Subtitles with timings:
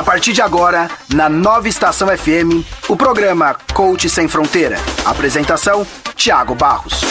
[0.00, 4.78] A partir de agora, na nova Estação FM, o programa Coach Sem Fronteira.
[5.04, 5.86] Apresentação:
[6.16, 7.02] Tiago Barros.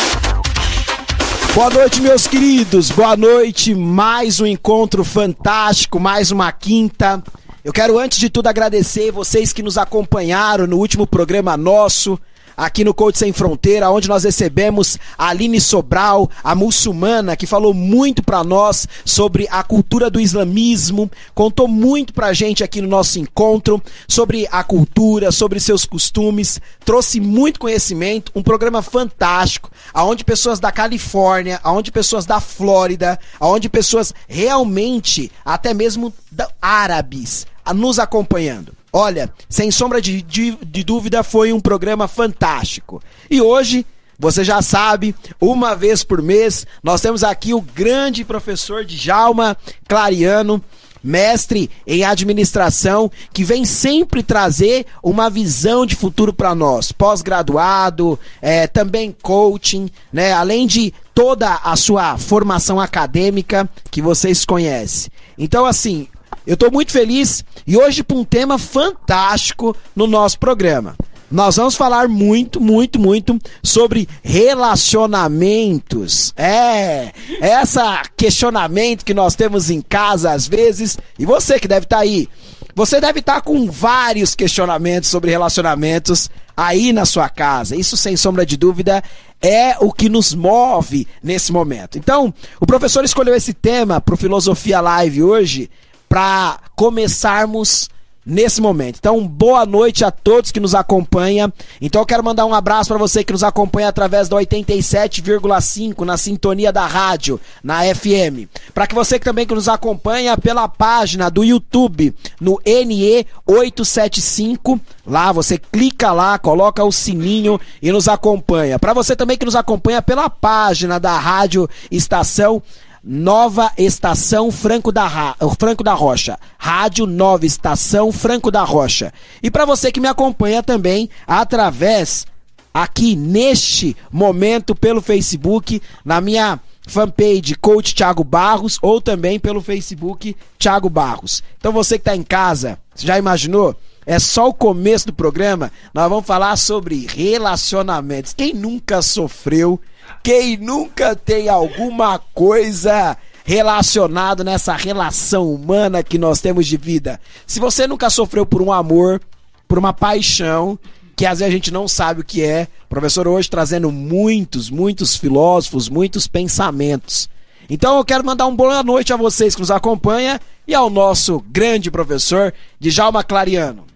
[1.53, 2.89] Boa noite, meus queridos.
[2.89, 3.75] Boa noite.
[3.75, 7.23] Mais um encontro fantástico, mais uma quinta.
[7.63, 12.19] Eu quero, antes de tudo, agradecer vocês que nos acompanharam no último programa nosso
[12.59, 17.73] aqui no Coach Sem Fronteira, onde nós recebemos a Aline Sobral, a muçulmana, que falou
[17.73, 23.17] muito para nós sobre a cultura do islamismo, contou muito pra gente aqui no nosso
[23.17, 30.59] encontro sobre a cultura, sobre seus costumes, trouxe muito conhecimento, um programa fantástico, aonde pessoas
[30.59, 36.13] da Califórnia, aonde pessoas da Flórida, aonde pessoas realmente, até mesmo
[36.61, 38.78] árabes, nos acompanhando.
[38.91, 43.01] Olha, sem sombra de, de, de dúvida, foi um programa fantástico.
[43.29, 43.85] E hoje,
[44.17, 49.55] você já sabe, uma vez por mês, nós temos aqui o grande professor Djalma
[49.87, 50.63] Clariano,
[51.01, 56.91] mestre em administração, que vem sempre trazer uma visão de futuro para nós.
[56.91, 60.33] Pós-graduado, é, também coaching, né?
[60.33, 65.11] Além de toda a sua formação acadêmica que vocês conhecem.
[65.37, 66.07] Então, assim,
[66.49, 70.95] eu estou muito feliz e hoje para um tema fantástico no nosso programa.
[71.29, 76.33] Nós vamos falar muito, muito, muito sobre relacionamentos.
[76.35, 81.97] É, essa questionamento que nós temos em casa às vezes, e você que deve estar
[81.97, 82.27] tá aí,
[82.73, 87.75] você deve estar tá com vários questionamentos sobre relacionamentos aí na sua casa.
[87.75, 89.03] Isso sem sombra de dúvida
[89.39, 91.99] é o que nos move nesse momento.
[91.99, 95.69] Então, o professor escolheu esse tema para o Filosofia Live hoje
[96.09, 97.89] para começarmos
[98.29, 98.97] nesse momento.
[98.99, 101.51] Então, boa noite a todos que nos acompanham.
[101.81, 106.17] Então, eu quero mandar um abraço para você que nos acompanha através da 87,5 na
[106.17, 108.45] sintonia da rádio, na FM.
[108.73, 115.31] Para que você que também que nos acompanha pela página do YouTube, no NE875, lá
[115.31, 118.77] você clica lá, coloca o sininho e nos acompanha.
[118.77, 122.61] Para você também que nos acompanha pela página da rádio Estação
[123.03, 125.35] Nova Estação Franco da, Ra...
[125.57, 126.37] Franco da Rocha.
[126.57, 129.13] Rádio Nova Estação Franco da Rocha.
[129.41, 132.25] E para você que me acompanha também através
[132.73, 140.35] aqui neste momento pelo Facebook, na minha fanpage Coach Thiago Barros ou também pelo Facebook
[140.57, 141.43] Thiago Barros.
[141.57, 143.75] Então você que está em casa, já imaginou?
[144.05, 145.71] É só o começo do programa.
[145.93, 148.33] Nós vamos falar sobre relacionamentos.
[148.33, 149.79] Quem nunca sofreu
[150.23, 157.19] quem nunca tem alguma coisa relacionado nessa relação humana que nós temos de vida?
[157.47, 159.21] Se você nunca sofreu por um amor,
[159.67, 160.77] por uma paixão,
[161.15, 165.15] que às vezes a gente não sabe o que é, professor hoje trazendo muitos, muitos
[165.15, 167.29] filósofos, muitos pensamentos.
[167.69, 171.43] Então eu quero mandar uma boa noite a vocês que nos acompanham e ao nosso
[171.49, 173.88] grande professor, Djalma Clariano.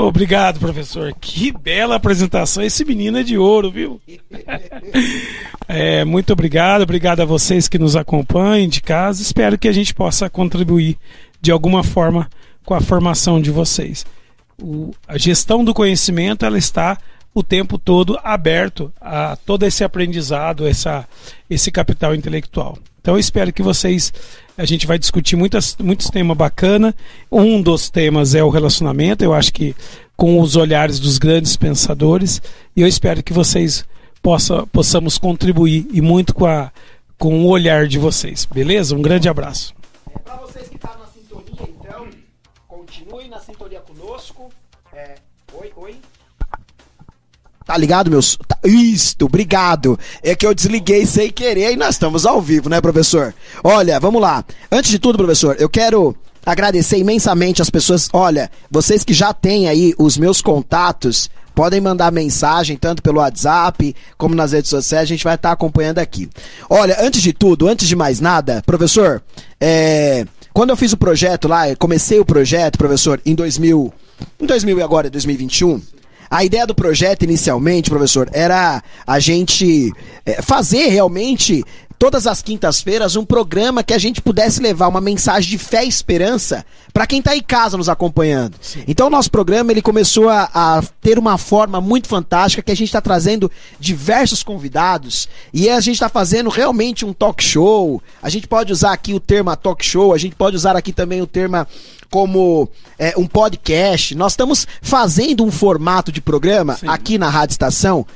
[0.00, 1.12] Obrigado, professor.
[1.20, 2.62] Que bela apresentação.
[2.62, 4.00] Esse menino é de ouro, viu?
[5.66, 6.82] é, muito obrigado.
[6.82, 9.20] Obrigado a vocês que nos acompanham de casa.
[9.20, 10.96] Espero que a gente possa contribuir
[11.40, 12.30] de alguma forma
[12.64, 14.06] com a formação de vocês.
[14.62, 16.96] O, a gestão do conhecimento ela está
[17.34, 21.08] o tempo todo aberto a todo esse aprendizado, essa,
[21.50, 22.78] esse capital intelectual.
[23.08, 24.12] Então eu espero que vocês
[24.54, 26.92] a gente vai discutir muitas, muitos temas bacanas.
[27.32, 29.74] Um dos temas é o relacionamento, eu acho que
[30.14, 32.42] com os olhares dos grandes pensadores.
[32.76, 33.82] E eu espero que vocês
[34.20, 36.70] possa, possamos contribuir e muito com, a,
[37.16, 38.44] com o olhar de vocês.
[38.44, 38.94] Beleza?
[38.94, 39.74] Um grande abraço.
[40.14, 42.08] É, Para vocês que estão tá na sintonia, então,
[42.68, 44.50] continue na sintonia conosco.
[44.92, 45.14] É,
[45.54, 45.96] oi, oi.
[47.68, 48.38] Tá ligado, meus?
[48.48, 49.98] Tá, isto, obrigado.
[50.22, 53.34] É que eu desliguei sem querer e nós estamos ao vivo, né, professor?
[53.62, 54.42] Olha, vamos lá.
[54.72, 58.08] Antes de tudo, professor, eu quero agradecer imensamente as pessoas.
[58.10, 63.94] Olha, vocês que já têm aí os meus contatos, podem mandar mensagem tanto pelo WhatsApp
[64.16, 66.26] como nas redes sociais, a gente vai estar acompanhando aqui.
[66.70, 69.22] Olha, antes de tudo, antes de mais nada, professor,
[69.60, 70.24] é,
[70.54, 73.92] quando eu fiz o projeto lá, comecei o projeto, professor, em 2000,
[74.40, 75.82] em 2000 e agora, 2021,
[76.30, 79.92] a ideia do projeto inicialmente, professor, era a gente
[80.24, 81.64] é, fazer realmente
[81.98, 85.88] todas as quintas-feiras um programa que a gente pudesse levar uma mensagem de fé e
[85.88, 88.56] esperança para quem está em casa nos acompanhando.
[88.60, 88.84] Sim.
[88.86, 92.76] Então o nosso programa ele começou a, a, ter uma forma muito fantástica que a
[92.76, 98.00] gente está trazendo diversos convidados e a gente está fazendo realmente um talk show.
[98.22, 101.20] A gente pode usar aqui o termo talk show, a gente pode usar aqui também
[101.20, 101.66] o termo
[102.10, 102.68] como
[102.98, 104.14] é, um podcast.
[104.14, 106.88] Nós estamos fazendo um formato de programa Sim.
[106.88, 108.06] aqui na Rádio Estação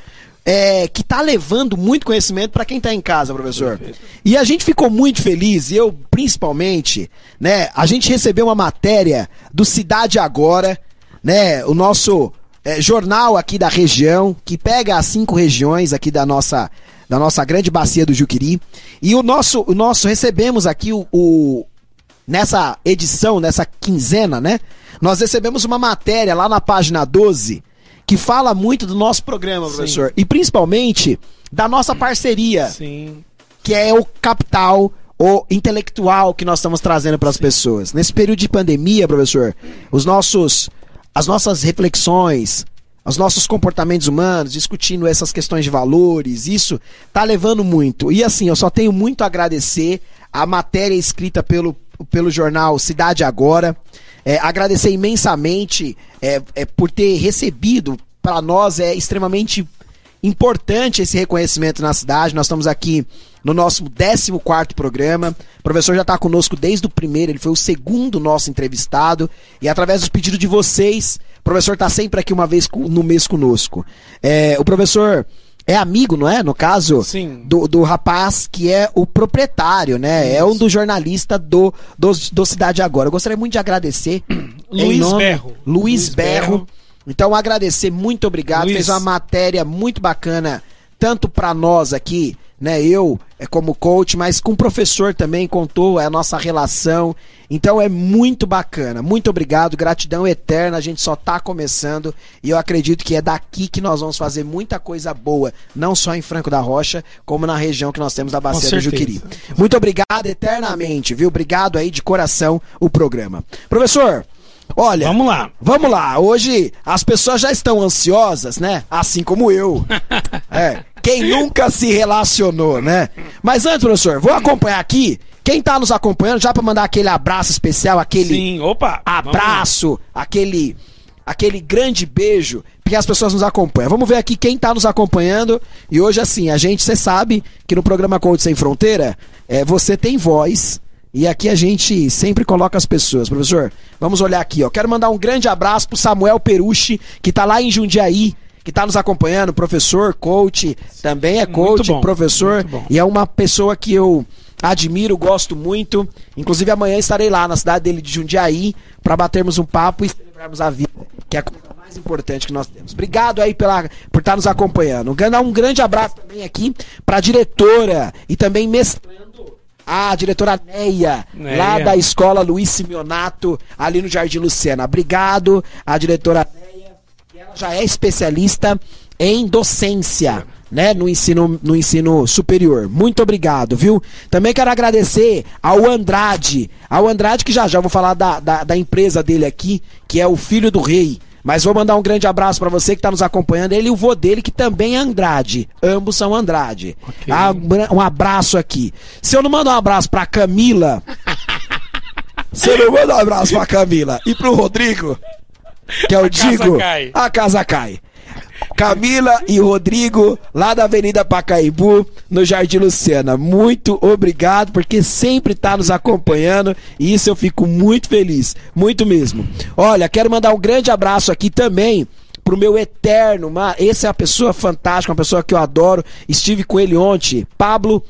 [0.44, 3.80] é, que tá levando muito conhecimento para quem tá em casa, professor.
[4.24, 7.10] E a gente ficou muito feliz, e eu principalmente,
[7.40, 7.68] né?
[7.74, 10.78] A gente recebeu uma matéria do Cidade Agora,
[11.22, 11.64] né?
[11.64, 12.32] O nosso
[12.64, 16.70] é, jornal aqui da região, que pega as cinco regiões aqui da nossa,
[17.08, 18.60] da nossa grande bacia do Juquiri.
[19.00, 21.64] E o nosso, o nosso recebemos aqui o, o
[22.26, 24.58] nessa edição, nessa quinzena, né?
[25.00, 27.62] Nós recebemos uma matéria lá na página 12
[28.06, 29.76] que fala muito do nosso programa, Sim.
[29.76, 30.12] professor.
[30.16, 31.18] E principalmente
[31.50, 33.24] da nossa parceria, Sim.
[33.62, 37.92] que é o capital, o intelectual que nós estamos trazendo para as pessoas.
[37.92, 39.54] Nesse período de pandemia, professor,
[39.90, 40.68] os nossos,
[41.14, 42.64] as nossas reflexões,
[43.04, 46.80] os nossos comportamentos humanos, discutindo essas questões de valores, isso
[47.12, 48.12] tá levando muito.
[48.12, 50.00] E assim, eu só tenho muito a agradecer
[50.32, 51.76] a matéria escrita pelo,
[52.10, 53.76] pelo jornal Cidade Agora.
[54.24, 59.66] É, agradecer imensamente é, é, por ter recebido para nós é extremamente
[60.22, 62.34] importante esse reconhecimento na cidade.
[62.34, 63.04] Nós estamos aqui
[63.42, 65.36] no nosso 14 programa.
[65.58, 69.28] O professor já está conosco desde o primeiro, ele foi o segundo nosso entrevistado.
[69.60, 73.26] E através dos pedidos de vocês, o professor está sempre aqui uma vez no mês
[73.26, 73.84] conosco.
[74.22, 75.26] É, o professor
[75.66, 76.42] é amigo, não é?
[76.42, 77.42] No caso, Sim.
[77.44, 80.34] do, do rapaz que é o proprietário, né?
[80.34, 83.06] É um dos jornalistas do, do, do Cidade Agora.
[83.06, 84.22] Eu gostaria muito de agradecer.
[84.70, 85.52] Luiz nome- Berro.
[85.66, 86.50] Luiz, Luiz Berro.
[86.58, 86.68] Berro.
[87.06, 88.64] Então, agradecer, muito obrigado.
[88.64, 88.74] Luiz.
[88.74, 90.62] Fez uma matéria muito bacana,
[90.98, 92.80] tanto para nós aqui, né?
[92.80, 97.12] Eu, é como coach, mas com o professor também, contou a nossa relação.
[97.50, 99.02] Então é muito bacana.
[99.02, 100.76] Muito obrigado, gratidão eterna.
[100.76, 104.44] A gente só tá começando e eu acredito que é daqui que nós vamos fazer
[104.44, 108.32] muita coisa boa, não só em Franco da Rocha, como na região que nós temos
[108.32, 108.80] da Bacia do.
[108.80, 109.20] Juquiri.
[109.58, 111.26] Muito obrigado eternamente, viu?
[111.26, 113.42] Obrigado aí de coração o programa.
[113.68, 114.24] Professor,
[114.76, 115.50] olha, Vamos lá.
[115.60, 118.84] Vamos lá, hoje as pessoas já estão ansiosas, né?
[118.88, 119.84] Assim como eu.
[120.54, 123.08] É, quem nunca se relacionou, né?
[123.42, 125.18] Mas antes, professor, vou acompanhar aqui.
[125.44, 129.02] Quem tá nos acompanhando, já pra mandar aquele abraço especial, aquele Sim, opa.
[129.04, 130.76] abraço, aquele
[131.24, 133.90] aquele grande beijo, porque as pessoas nos acompanham.
[133.90, 135.60] Vamos ver aqui quem tá nos acompanhando.
[135.90, 139.16] E hoje, assim, a gente, você sabe que no programa Coach Sem Fronteira,
[139.48, 140.80] é, você tem voz.
[141.14, 143.28] E aqui a gente sempre coloca as pessoas.
[143.28, 144.70] Professor, vamos olhar aqui, ó.
[144.70, 148.86] Quero mandar um grande abraço pro Samuel Perucci, que tá lá em Jundiaí, que tá
[148.86, 154.24] nos acompanhando, professor, coach, também é coach, bom, professor, e é uma pessoa que eu
[154.62, 156.08] admiro, gosto muito.
[156.36, 160.60] Inclusive amanhã estarei lá na cidade dele de Jundiaí para batermos um papo e celebrarmos
[160.60, 160.90] a vida,
[161.28, 162.92] que é a coisa mais importante que nós temos.
[162.92, 165.10] Obrigado aí pela, por estar nos acompanhando.
[165.10, 166.74] Um grande abraço também aqui
[167.04, 169.22] para a diretora e também mestrando
[169.86, 171.56] a diretora Neia, Neia.
[171.58, 174.84] lá da escola Luiz Simeonato, ali no Jardim Lucena.
[174.84, 176.61] Obrigado, a diretora Neia,
[177.54, 178.78] já é especialista
[179.18, 182.88] em docência, né, no ensino, no ensino superior.
[182.88, 184.02] Muito obrigado, viu?
[184.30, 188.76] Também quero agradecer ao Andrade, ao Andrade que já já vou falar da, da, da
[188.76, 191.18] empresa dele aqui, que é o Filho do Rei.
[191.44, 193.72] Mas vou mandar um grande abraço pra você que tá nos acompanhando.
[193.72, 195.68] Ele e o vô dele, que também é Andrade.
[195.82, 196.96] Ambos são Andrade.
[197.02, 197.34] Ok.
[197.34, 198.94] Abra- Um abraço aqui.
[199.20, 201.02] Se eu não mandar um abraço pra Camila.
[202.52, 205.18] se eu não mandar um abraço pra Camila e pro Rodrigo,
[206.08, 207.10] que o A casa Digo, cai.
[207.14, 207.98] a casa cai.
[208.76, 213.36] Camila e Rodrigo, lá da Avenida Pacaembu, no Jardim Luciana.
[213.36, 219.46] Muito obrigado, porque sempre tá nos acompanhando e isso eu fico muito feliz, muito mesmo.
[219.76, 222.06] Olha, quero mandar um grande abraço aqui também
[222.44, 226.04] pro meu eterno, ma- essa é uma pessoa fantástica, uma pessoa que eu adoro.
[226.28, 228.02] Estive com ele ontem, Pablo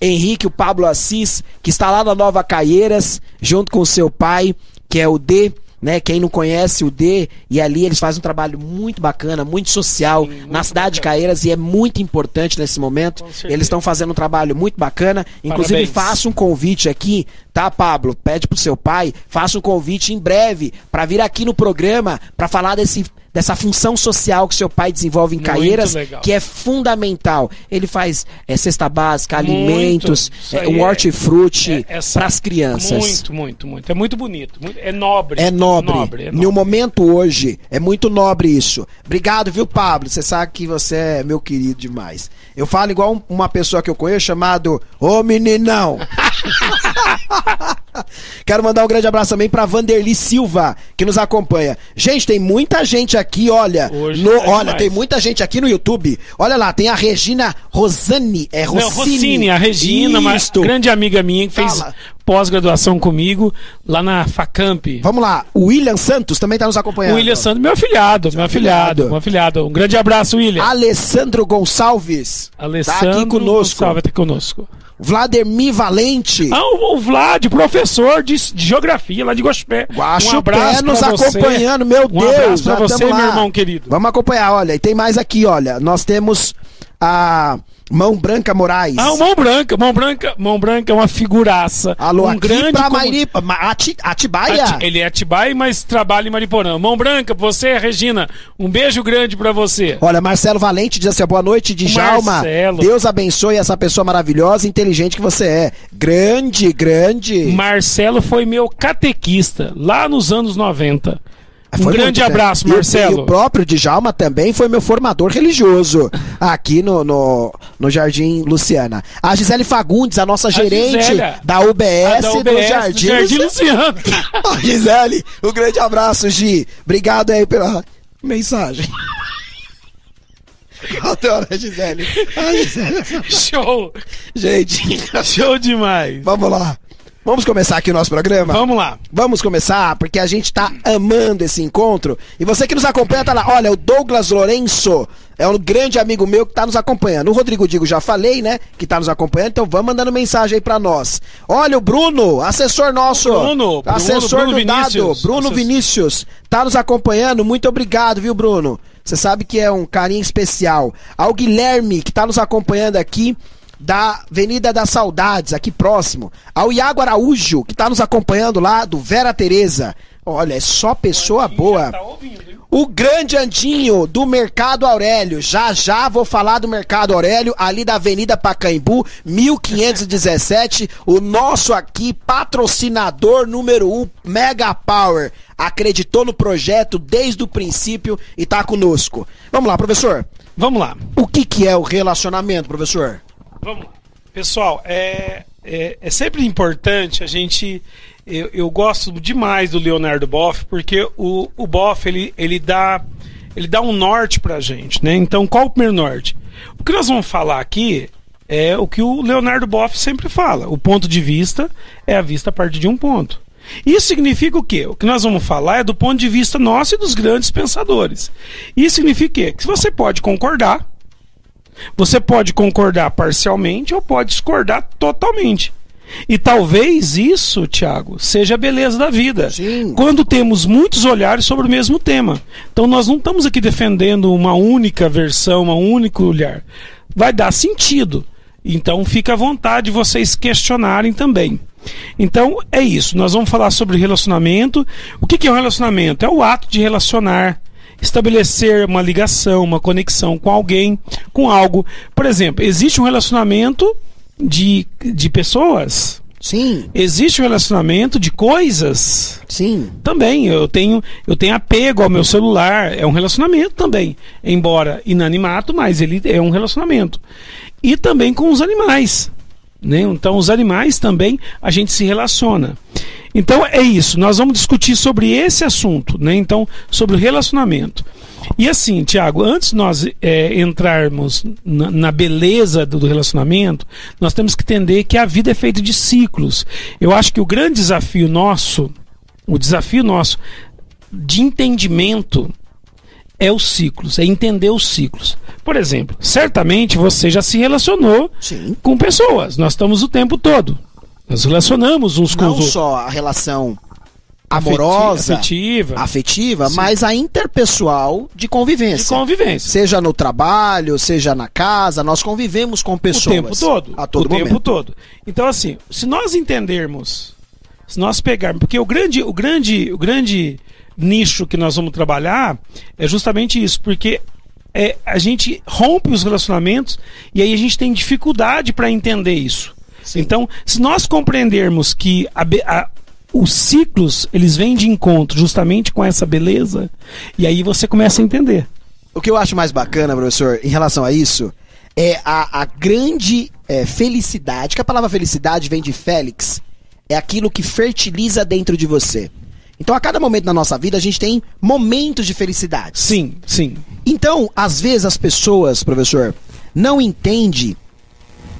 [0.00, 4.54] Henrique, o Pablo Assis, que está lá na Nova Caieiras, junto com o seu pai,
[4.88, 5.52] que é o D,
[5.84, 6.00] né?
[6.00, 10.24] Quem não conhece o D, e ali eles fazem um trabalho muito bacana, muito social
[10.24, 11.14] muito na cidade de bacana.
[11.14, 13.22] Caieiras e é muito importante nesse momento.
[13.44, 15.26] Eles estão fazendo um trabalho muito bacana.
[15.44, 15.90] Inclusive, Parabéns.
[15.90, 18.16] faça um convite aqui, tá, Pablo?
[18.16, 22.48] Pede pro seu pai, faça um convite em breve para vir aqui no programa para
[22.48, 26.22] falar desse dessa função social que seu pai desenvolve em Muito Caieiras, legal.
[26.22, 27.50] que é fundamental.
[27.70, 29.50] Ele faz é, cesta básica, Muito.
[29.50, 32.92] alimentos, é, um é- hortifruti é- para as crianças.
[32.98, 33.90] Muito, muito, muito.
[33.90, 34.60] É muito bonito.
[34.62, 35.40] muito- é nobre.
[35.42, 35.92] É nobre.
[35.92, 36.54] nobre, é No nobre.
[36.54, 38.86] momento hoje, é muito nobre isso.
[39.04, 40.08] Obrigado, viu, Pablo?
[40.08, 42.30] Você sabe que você é meu querido demais.
[42.56, 45.98] Eu falo igual um- uma pessoa que eu conheço chamado Ô Meninão.
[48.46, 51.78] Quero mandar um grande abraço também pra Vanderly Silva, que nos acompanha.
[51.96, 53.90] Gente, tem muita gente aqui, olha.
[53.92, 56.18] Hoje no- tá olha, tem muita gente aqui no YouTube.
[56.38, 58.48] Olha lá, tem a Regina Rosani.
[58.52, 58.82] É Rossini.
[58.82, 61.94] Não, Rossini, a Regina, uma grande amiga minha que fez Fala.
[62.26, 63.52] pós-graduação comigo
[63.86, 64.86] lá na Facamp.
[65.02, 67.14] Vamos lá, o William Santos também tá nos acompanhando.
[67.14, 69.08] O William Santos, meu afilhado, meu afilhado, afilhado.
[69.08, 69.66] meu afilhado.
[69.66, 70.62] Um grande abraço, William.
[70.62, 72.50] Alessandro Gonçalves.
[72.58, 73.80] Alessandro tá aqui conosco.
[73.80, 74.68] Gonçalves tá conosco.
[74.98, 76.48] Vladimir Valente.
[76.52, 79.86] Ah, o, o Vlad, professor de, de geografia lá de Gospé.
[79.92, 82.34] Guacho um nos acompanhando, meu um Deus.
[82.34, 83.16] abraço pra você, lá.
[83.16, 83.86] meu irmão querido.
[83.88, 84.74] Vamos acompanhar, olha.
[84.74, 85.80] E tem mais aqui, olha.
[85.80, 86.54] Nós temos
[87.04, 87.58] a
[87.90, 88.96] Mão Branca Moraes.
[88.98, 91.94] Ah, o Mão Branca, Mão Branca, Mão Branca é uma figuraça.
[91.98, 92.96] Alô, um aqui grande pra como-
[93.60, 94.64] Ati- Atibaia.
[94.64, 96.78] Ati- Ele é Atibaia, mas trabalha em Mariporã.
[96.78, 99.98] Mão Branca, você, Regina, um beijo grande pra você.
[100.00, 102.32] Olha, Marcelo Valente diz assim: boa noite, Djalma.
[102.32, 102.78] Marcelo.
[102.78, 105.72] Deus abençoe essa pessoa maravilhosa e inteligente que você é.
[105.92, 107.44] Grande, grande.
[107.52, 111.20] Marcelo foi meu catequista lá nos anos 90.
[111.78, 113.18] Um Foi grande abraço, E Marcelo.
[113.18, 119.02] E o próprio Djalma também foi meu formador religioso aqui no, no, no Jardim Luciana.
[119.22, 123.38] A Gisele Fagundes, a nossa gerente Gisele, da UBS, A da do UBS, Jardim, Jardim
[123.38, 123.90] Luciana.
[123.90, 124.24] Luciano.
[124.44, 126.66] Ó, Gisele, um grande abraço, Gi.
[126.84, 127.84] Obrigado aí pela
[128.22, 128.88] mensagem.
[131.02, 132.06] Adoro a Gisele.
[132.36, 133.02] A Gisele.
[133.30, 133.92] Show.
[134.34, 136.22] Gente, Show demais.
[136.22, 136.76] vamos lá.
[137.24, 138.52] Vamos começar aqui o nosso programa?
[138.52, 138.98] Vamos lá.
[139.10, 142.18] Vamos começar, porque a gente tá amando esse encontro.
[142.38, 143.46] E você que nos acompanha, tá lá.
[143.48, 147.30] Olha, o Douglas Lourenço é um grande amigo meu que tá nos acompanhando.
[147.30, 148.58] O Rodrigo Digo já falei, né?
[148.76, 151.22] Que tá nos acompanhando, então vamos mandando mensagem aí pra nós.
[151.48, 153.30] Olha, o Bruno, assessor nosso.
[153.30, 155.22] Bruno, Bruno, assessor Bruno do dado, Vinícius.
[155.22, 155.56] Bruno Assessor.
[155.56, 157.42] Vinícius, tá nos acompanhando.
[157.42, 158.78] Muito obrigado, viu, Bruno?
[159.02, 160.92] Você sabe que é um carinho especial.
[161.16, 163.34] Ao Guilherme, que tá nos acompanhando aqui
[163.84, 166.32] da Avenida das Saudades, aqui próximo.
[166.54, 169.94] Ao Iago Araújo, que tá nos acompanhando lá do Vera Tereza.
[170.24, 171.92] Olha, é só pessoa boa.
[171.92, 172.54] Tá ouvindo?
[172.70, 175.40] O grande Andinho do Mercado Aurélio.
[175.40, 180.88] Já já vou falar do Mercado Aurélio, ali da Avenida Pacaembu, 1517.
[181.06, 185.30] O nosso aqui, patrocinador número 1, um, Mega Power.
[185.58, 189.28] Acreditou no projeto desde o princípio e tá conosco.
[189.52, 190.26] Vamos lá, professor.
[190.56, 190.96] Vamos lá.
[191.14, 193.20] O que, que é o relacionamento, professor?
[193.64, 193.92] Vamos lá.
[194.32, 197.82] Pessoal, é, é, é sempre importante a gente.
[198.26, 203.02] Eu, eu gosto demais do Leonardo Boff, porque o, o Boff ele, ele, dá,
[203.56, 205.14] ele dá um norte pra gente, né?
[205.14, 206.36] Então, qual o primeiro norte?
[206.78, 208.08] O que nós vamos falar aqui
[208.48, 210.68] é o que o Leonardo Boff sempre fala.
[210.68, 211.70] O ponto de vista
[212.06, 213.40] é a vista a partir de um ponto.
[213.86, 214.86] Isso significa o quê?
[214.86, 218.30] O que nós vamos falar é do ponto de vista nosso e dos grandes pensadores.
[218.76, 219.52] Isso significa o quê?
[219.52, 220.86] Que você pode concordar,
[221.96, 225.72] você pode concordar parcialmente ou pode discordar totalmente.
[226.28, 229.50] E talvez isso, Tiago, seja a beleza da vida.
[229.50, 229.94] Sim.
[229.94, 232.40] Quando temos muitos olhares sobre o mesmo tema.
[232.72, 236.62] Então nós não estamos aqui defendendo uma única versão, um único olhar.
[237.14, 238.24] Vai dar sentido.
[238.64, 241.60] Então fica à vontade de vocês questionarem também.
[242.18, 243.16] Então é isso.
[243.16, 244.86] Nós vamos falar sobre relacionamento.
[245.20, 246.24] O que é um relacionamento?
[246.24, 247.60] É o ato de relacionar
[248.00, 250.98] estabelecer uma ligação, uma conexão com alguém,
[251.32, 251.84] com algo.
[252.14, 253.94] Por exemplo, existe um relacionamento
[254.38, 259.40] de, de pessoas, Sim, existe um relacionamento de coisas.
[259.48, 259.88] sim.
[260.02, 264.14] Também, eu tenho, eu tenho apego ao meu celular, é um relacionamento também.
[264.44, 267.18] Embora inanimato, mas ele é um relacionamento.
[267.82, 269.30] E também com os animais.
[269.80, 270.02] Né?
[270.02, 272.76] Então, os animais também a gente se relaciona.
[273.34, 274.18] Então, é isso.
[274.18, 276.16] Nós vamos discutir sobre esse assunto.
[276.22, 276.34] Né?
[276.36, 278.04] Então, sobre o relacionamento.
[278.58, 283.86] E assim, Tiago, antes de nós é, entrarmos na, na beleza do, do relacionamento,
[284.20, 286.66] nós temos que entender que a vida é feita de ciclos.
[287.00, 288.92] Eu acho que o grande desafio nosso,
[289.46, 290.38] o desafio nosso
[291.10, 292.52] de entendimento
[293.38, 295.36] é os ciclos, é entender os ciclos.
[295.64, 298.76] Por exemplo, certamente você já se relacionou Sim.
[298.82, 299.56] com pessoas.
[299.56, 300.78] Nós estamos o tempo todo.
[301.28, 302.72] Nós relacionamos uns com Não os outros.
[302.72, 303.78] só a relação
[304.48, 306.76] amorosa, afetiva, afetiva, Sim.
[306.76, 308.98] mas a interpessoal de convivência.
[308.98, 309.70] de convivência.
[309.70, 313.26] Seja no trabalho, seja na casa, nós convivemos com pessoas.
[313.26, 313.94] O tempo todo.
[313.96, 314.46] A todo o momento.
[314.46, 314.94] tempo todo.
[315.26, 317.34] Então, assim, se nós entendermos,
[317.88, 320.58] se nós pegarmos, porque o grande, o grande, o grande
[320.96, 322.56] nicho que nós vamos trabalhar
[322.96, 324.20] é justamente isso, porque
[324.72, 326.98] é, a gente rompe os relacionamentos
[327.34, 329.73] e aí a gente tem dificuldade para entender isso.
[330.04, 330.20] Sim.
[330.20, 332.88] Então, se nós compreendermos que a a-
[333.32, 336.88] os ciclos eles vêm de encontro justamente com essa beleza,
[337.36, 338.66] e aí você começa a entender.
[339.12, 341.52] O que eu acho mais bacana, professor, em relação a isso,
[341.96, 346.60] é a, a grande é, felicidade, que a palavra felicidade vem de Félix,
[347.08, 349.30] é aquilo que fertiliza dentro de você.
[349.80, 352.98] Então, a cada momento da nossa vida, a gente tem momentos de felicidade.
[352.98, 353.76] Sim, sim.
[354.06, 356.34] Então, às vezes as pessoas, professor,
[356.74, 357.76] não entendem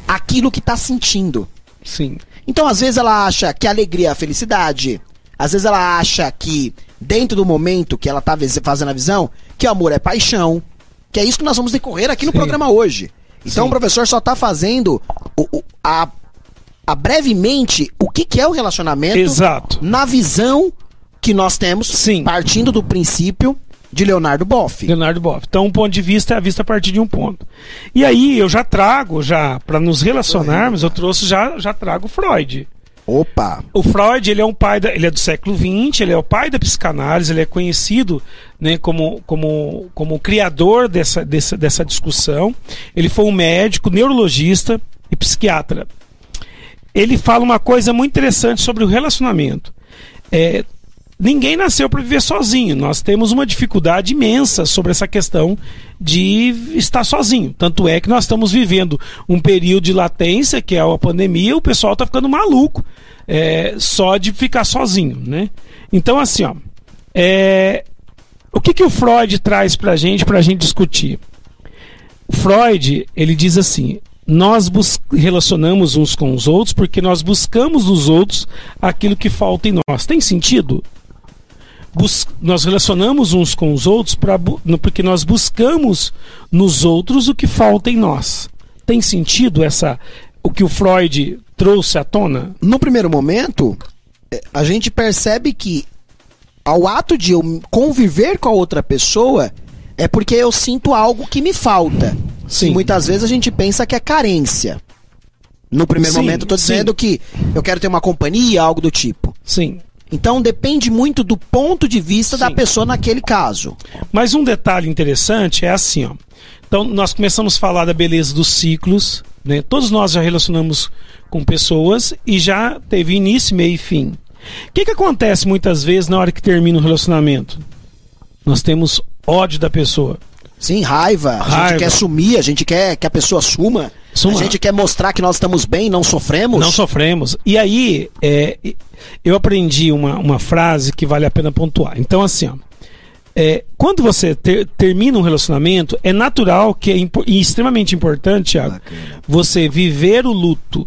[0.06, 1.46] aquilo que está sentindo.
[1.82, 2.18] Sim.
[2.46, 5.00] Então, às vezes ela acha que a alegria é a felicidade.
[5.38, 9.66] Às vezes ela acha que, dentro do momento que ela está fazendo a visão, que
[9.66, 10.62] o amor é paixão.
[11.10, 12.38] Que é isso que nós vamos decorrer aqui no Sim.
[12.38, 13.10] programa hoje.
[13.46, 13.68] Então Sim.
[13.68, 15.00] o professor só está fazendo
[15.36, 16.08] o, o- a,
[16.86, 19.78] a brevemente o que, que é o relacionamento Exato.
[19.82, 20.72] na visão
[21.20, 22.24] que nós temos, Sim.
[22.24, 23.56] partindo do princípio
[23.94, 24.86] de Leonardo Boff.
[24.86, 25.46] Leonardo Boff.
[25.48, 27.46] Então, um ponto de vista é a vista a partir de um ponto.
[27.94, 32.68] E aí, eu já trago, já para nos relacionarmos, eu trouxe já, já trago Freud.
[33.06, 33.62] Opa!
[33.72, 36.22] O Freud, ele é um pai da, ele é do século XX, ele é o
[36.22, 38.22] pai da psicanálise, ele é conhecido
[38.58, 42.54] né, como, como, como o criador dessa, dessa, dessa discussão.
[42.96, 45.86] Ele foi um médico, neurologista e psiquiatra.
[46.94, 49.74] Ele fala uma coisa muito interessante sobre o relacionamento.
[50.32, 50.64] É,
[51.18, 52.74] ninguém nasceu para viver sozinho.
[52.76, 55.56] Nós temos uma dificuldade imensa sobre essa questão
[56.00, 57.54] de estar sozinho.
[57.56, 61.62] Tanto é que nós estamos vivendo um período de latência, que é a pandemia, o
[61.62, 62.84] pessoal está ficando maluco
[63.26, 65.22] é, só de ficar sozinho.
[65.24, 65.50] Né?
[65.92, 66.54] Então, assim, ó,
[67.14, 67.84] é,
[68.52, 71.18] o que, que o Freud traz para a gente, para a gente discutir?
[72.30, 74.70] Freud, ele diz assim: nós
[75.12, 78.46] relacionamos uns com os outros porque nós buscamos nos outros
[78.80, 80.06] aquilo que falta em nós.
[80.06, 80.82] Tem sentido?
[82.40, 84.38] Nós relacionamos uns com os outros pra
[84.80, 86.12] porque nós buscamos
[86.50, 88.48] nos outros o que falta em nós.
[88.84, 89.98] Tem sentido essa
[90.42, 92.54] o que o Freud trouxe à tona?
[92.60, 93.76] No primeiro momento,
[94.30, 95.84] eh, a gente percebe que
[96.64, 99.52] ao ato de eu conviver com a outra pessoa
[99.96, 102.16] é porque eu sinto algo que me falta.
[102.48, 102.68] Sim.
[102.68, 104.80] E muitas vezes a gente pensa que é carência.
[105.70, 106.72] No primeiro Sim, momento eu tô sim.
[106.72, 107.20] dizendo que
[107.54, 109.34] eu quero ter uma companhia, algo do tipo.
[109.44, 109.80] Sim.
[110.14, 112.54] Então depende muito do ponto de vista da Sim.
[112.54, 113.76] pessoa naquele caso.
[114.12, 116.12] Mas um detalhe interessante é assim, ó.
[116.68, 119.60] Então nós começamos a falar da beleza dos ciclos, né?
[119.60, 120.88] Todos nós já relacionamos
[121.28, 124.14] com pessoas e já teve início, meio e fim.
[124.68, 127.58] O que, que acontece muitas vezes na hora que termina o relacionamento?
[128.46, 130.16] Nós temos ódio da pessoa.
[130.60, 131.32] Sim, raiva.
[131.32, 131.68] A Raiva.
[131.70, 133.90] gente quer sumir, a gente quer que a pessoa suma.
[134.14, 134.38] Suma.
[134.38, 136.60] A gente quer mostrar que nós estamos bem, não sofremos.
[136.60, 137.36] Não sofremos.
[137.44, 138.56] E aí, é,
[139.24, 141.94] eu aprendi uma, uma frase que vale a pena pontuar.
[141.98, 142.54] Então, assim, ó,
[143.36, 148.52] é, quando você ter- termina um relacionamento, é natural que é impo- e extremamente importante,
[148.52, 148.80] Thiago,
[149.26, 150.86] você viver o luto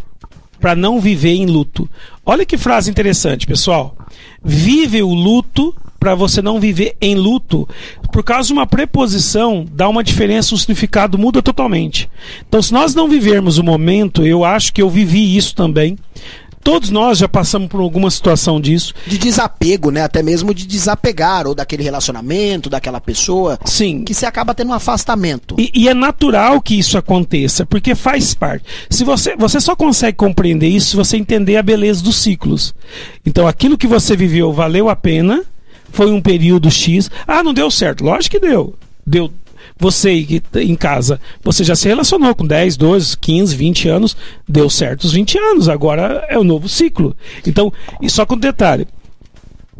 [0.59, 1.87] para não viver em luto.
[2.25, 3.95] Olha que frase interessante, pessoal.
[4.43, 7.67] Vive o luto para você não viver em luto.
[8.11, 12.09] Por causa de uma preposição, dá uma diferença, o significado muda totalmente.
[12.47, 15.97] Então, se nós não vivermos o momento, eu acho que eu vivi isso também.
[16.67, 18.93] Todos nós já passamos por alguma situação disso.
[19.05, 20.03] De desapego, né?
[20.03, 23.57] Até mesmo de desapegar, ou daquele relacionamento, daquela pessoa.
[23.63, 24.03] Sim.
[24.03, 25.55] Que você acaba tendo um afastamento.
[25.57, 28.65] E, e é natural que isso aconteça, porque faz parte.
[28.89, 32.75] Se você, você só consegue compreender isso se você entender a beleza dos ciclos.
[33.25, 35.45] Então, aquilo que você viveu valeu a pena,
[35.97, 37.09] foi um período X.
[37.27, 38.03] Ah, não deu certo.
[38.03, 38.75] Lógico que deu.
[39.03, 39.31] Deu.
[39.79, 44.69] Você tá em casa, você já se relacionou com 10, 12, 15, 20 anos, deu
[44.69, 47.15] certo os 20 anos, agora é o novo ciclo.
[47.45, 48.87] Então, e só com um detalhe,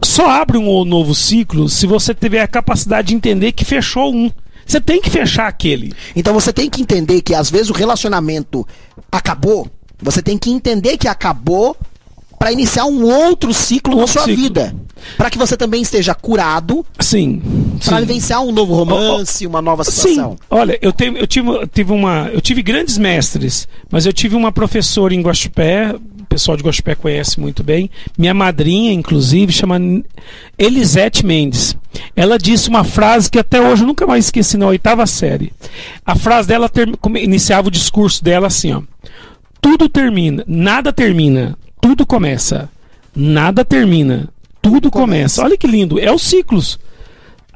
[0.03, 4.32] só abre um novo ciclo se você tiver a capacidade de entender que fechou um.
[4.65, 5.93] Você tem que fechar aquele.
[6.15, 8.67] Então você tem que entender que às vezes o relacionamento
[9.12, 9.67] acabou.
[9.99, 11.75] Você tem que entender que acabou
[12.38, 14.43] para iniciar um outro ciclo na Outro sua ciclo.
[14.43, 14.76] vida.
[15.15, 17.41] Para que você também esteja curado Sim.
[17.84, 20.32] para vivenciar um novo romance, uma nova situação.
[20.32, 24.36] Sim, olha, eu, eu, tive, eu tive uma, eu tive grandes mestres, mas eu tive
[24.36, 29.80] uma professora em Guaxupé, o pessoal de Guaxupé conhece muito bem, minha madrinha, inclusive, chama
[30.58, 31.76] Elisete Mendes.
[32.15, 35.54] Ela disse uma frase que até hoje eu nunca mais esqueci na oitava série.
[36.06, 36.89] A frase dela ter,
[37.21, 38.82] iniciava o discurso dela assim, ó.
[39.62, 42.69] Tudo termina, nada termina, tudo começa.
[43.15, 44.29] Nada termina,
[44.61, 45.43] tudo começa.
[45.43, 46.79] Olha que lindo, é os ciclos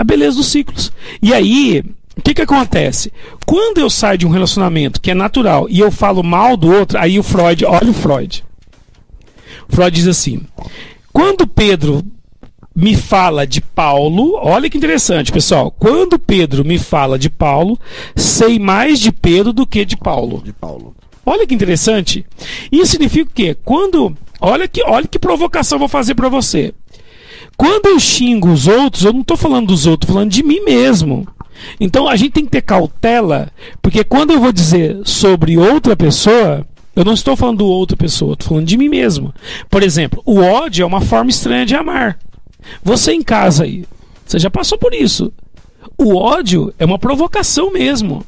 [0.01, 0.91] a beleza dos ciclos.
[1.21, 1.83] E aí,
[2.17, 3.13] o que que acontece?
[3.45, 6.97] Quando eu saio de um relacionamento que é natural e eu falo mal do outro,
[6.97, 8.43] aí o Freud, olha o Freud.
[9.69, 10.41] O Freud diz assim:
[11.13, 12.03] quando Pedro
[12.75, 15.69] me fala de Paulo, olha que interessante, pessoal.
[15.69, 17.79] Quando Pedro me fala de Paulo,
[18.15, 20.41] sei mais de Pedro do que de Paulo.
[20.43, 20.95] De Paulo.
[21.25, 22.25] Olha que interessante.
[22.71, 23.55] Isso significa o quê?
[23.63, 24.15] Quando.
[24.39, 26.73] Olha que, olha que provocação eu vou fazer para você.
[27.55, 30.61] Quando eu xingo os outros, eu não estou falando dos outros, tô falando de mim
[30.61, 31.27] mesmo.
[31.79, 33.51] Então a gente tem que ter cautela,
[33.83, 38.33] porque quando eu vou dizer sobre outra pessoa, Eu não estou falando do outra pessoa,
[38.33, 39.33] estou falando de mim mesmo.
[39.69, 42.19] Por exemplo, o ódio é uma forma estranha de amar.
[42.83, 43.85] Você em casa aí,
[44.25, 45.31] você já passou por isso.
[45.97, 48.25] O ódio é uma provocação mesmo.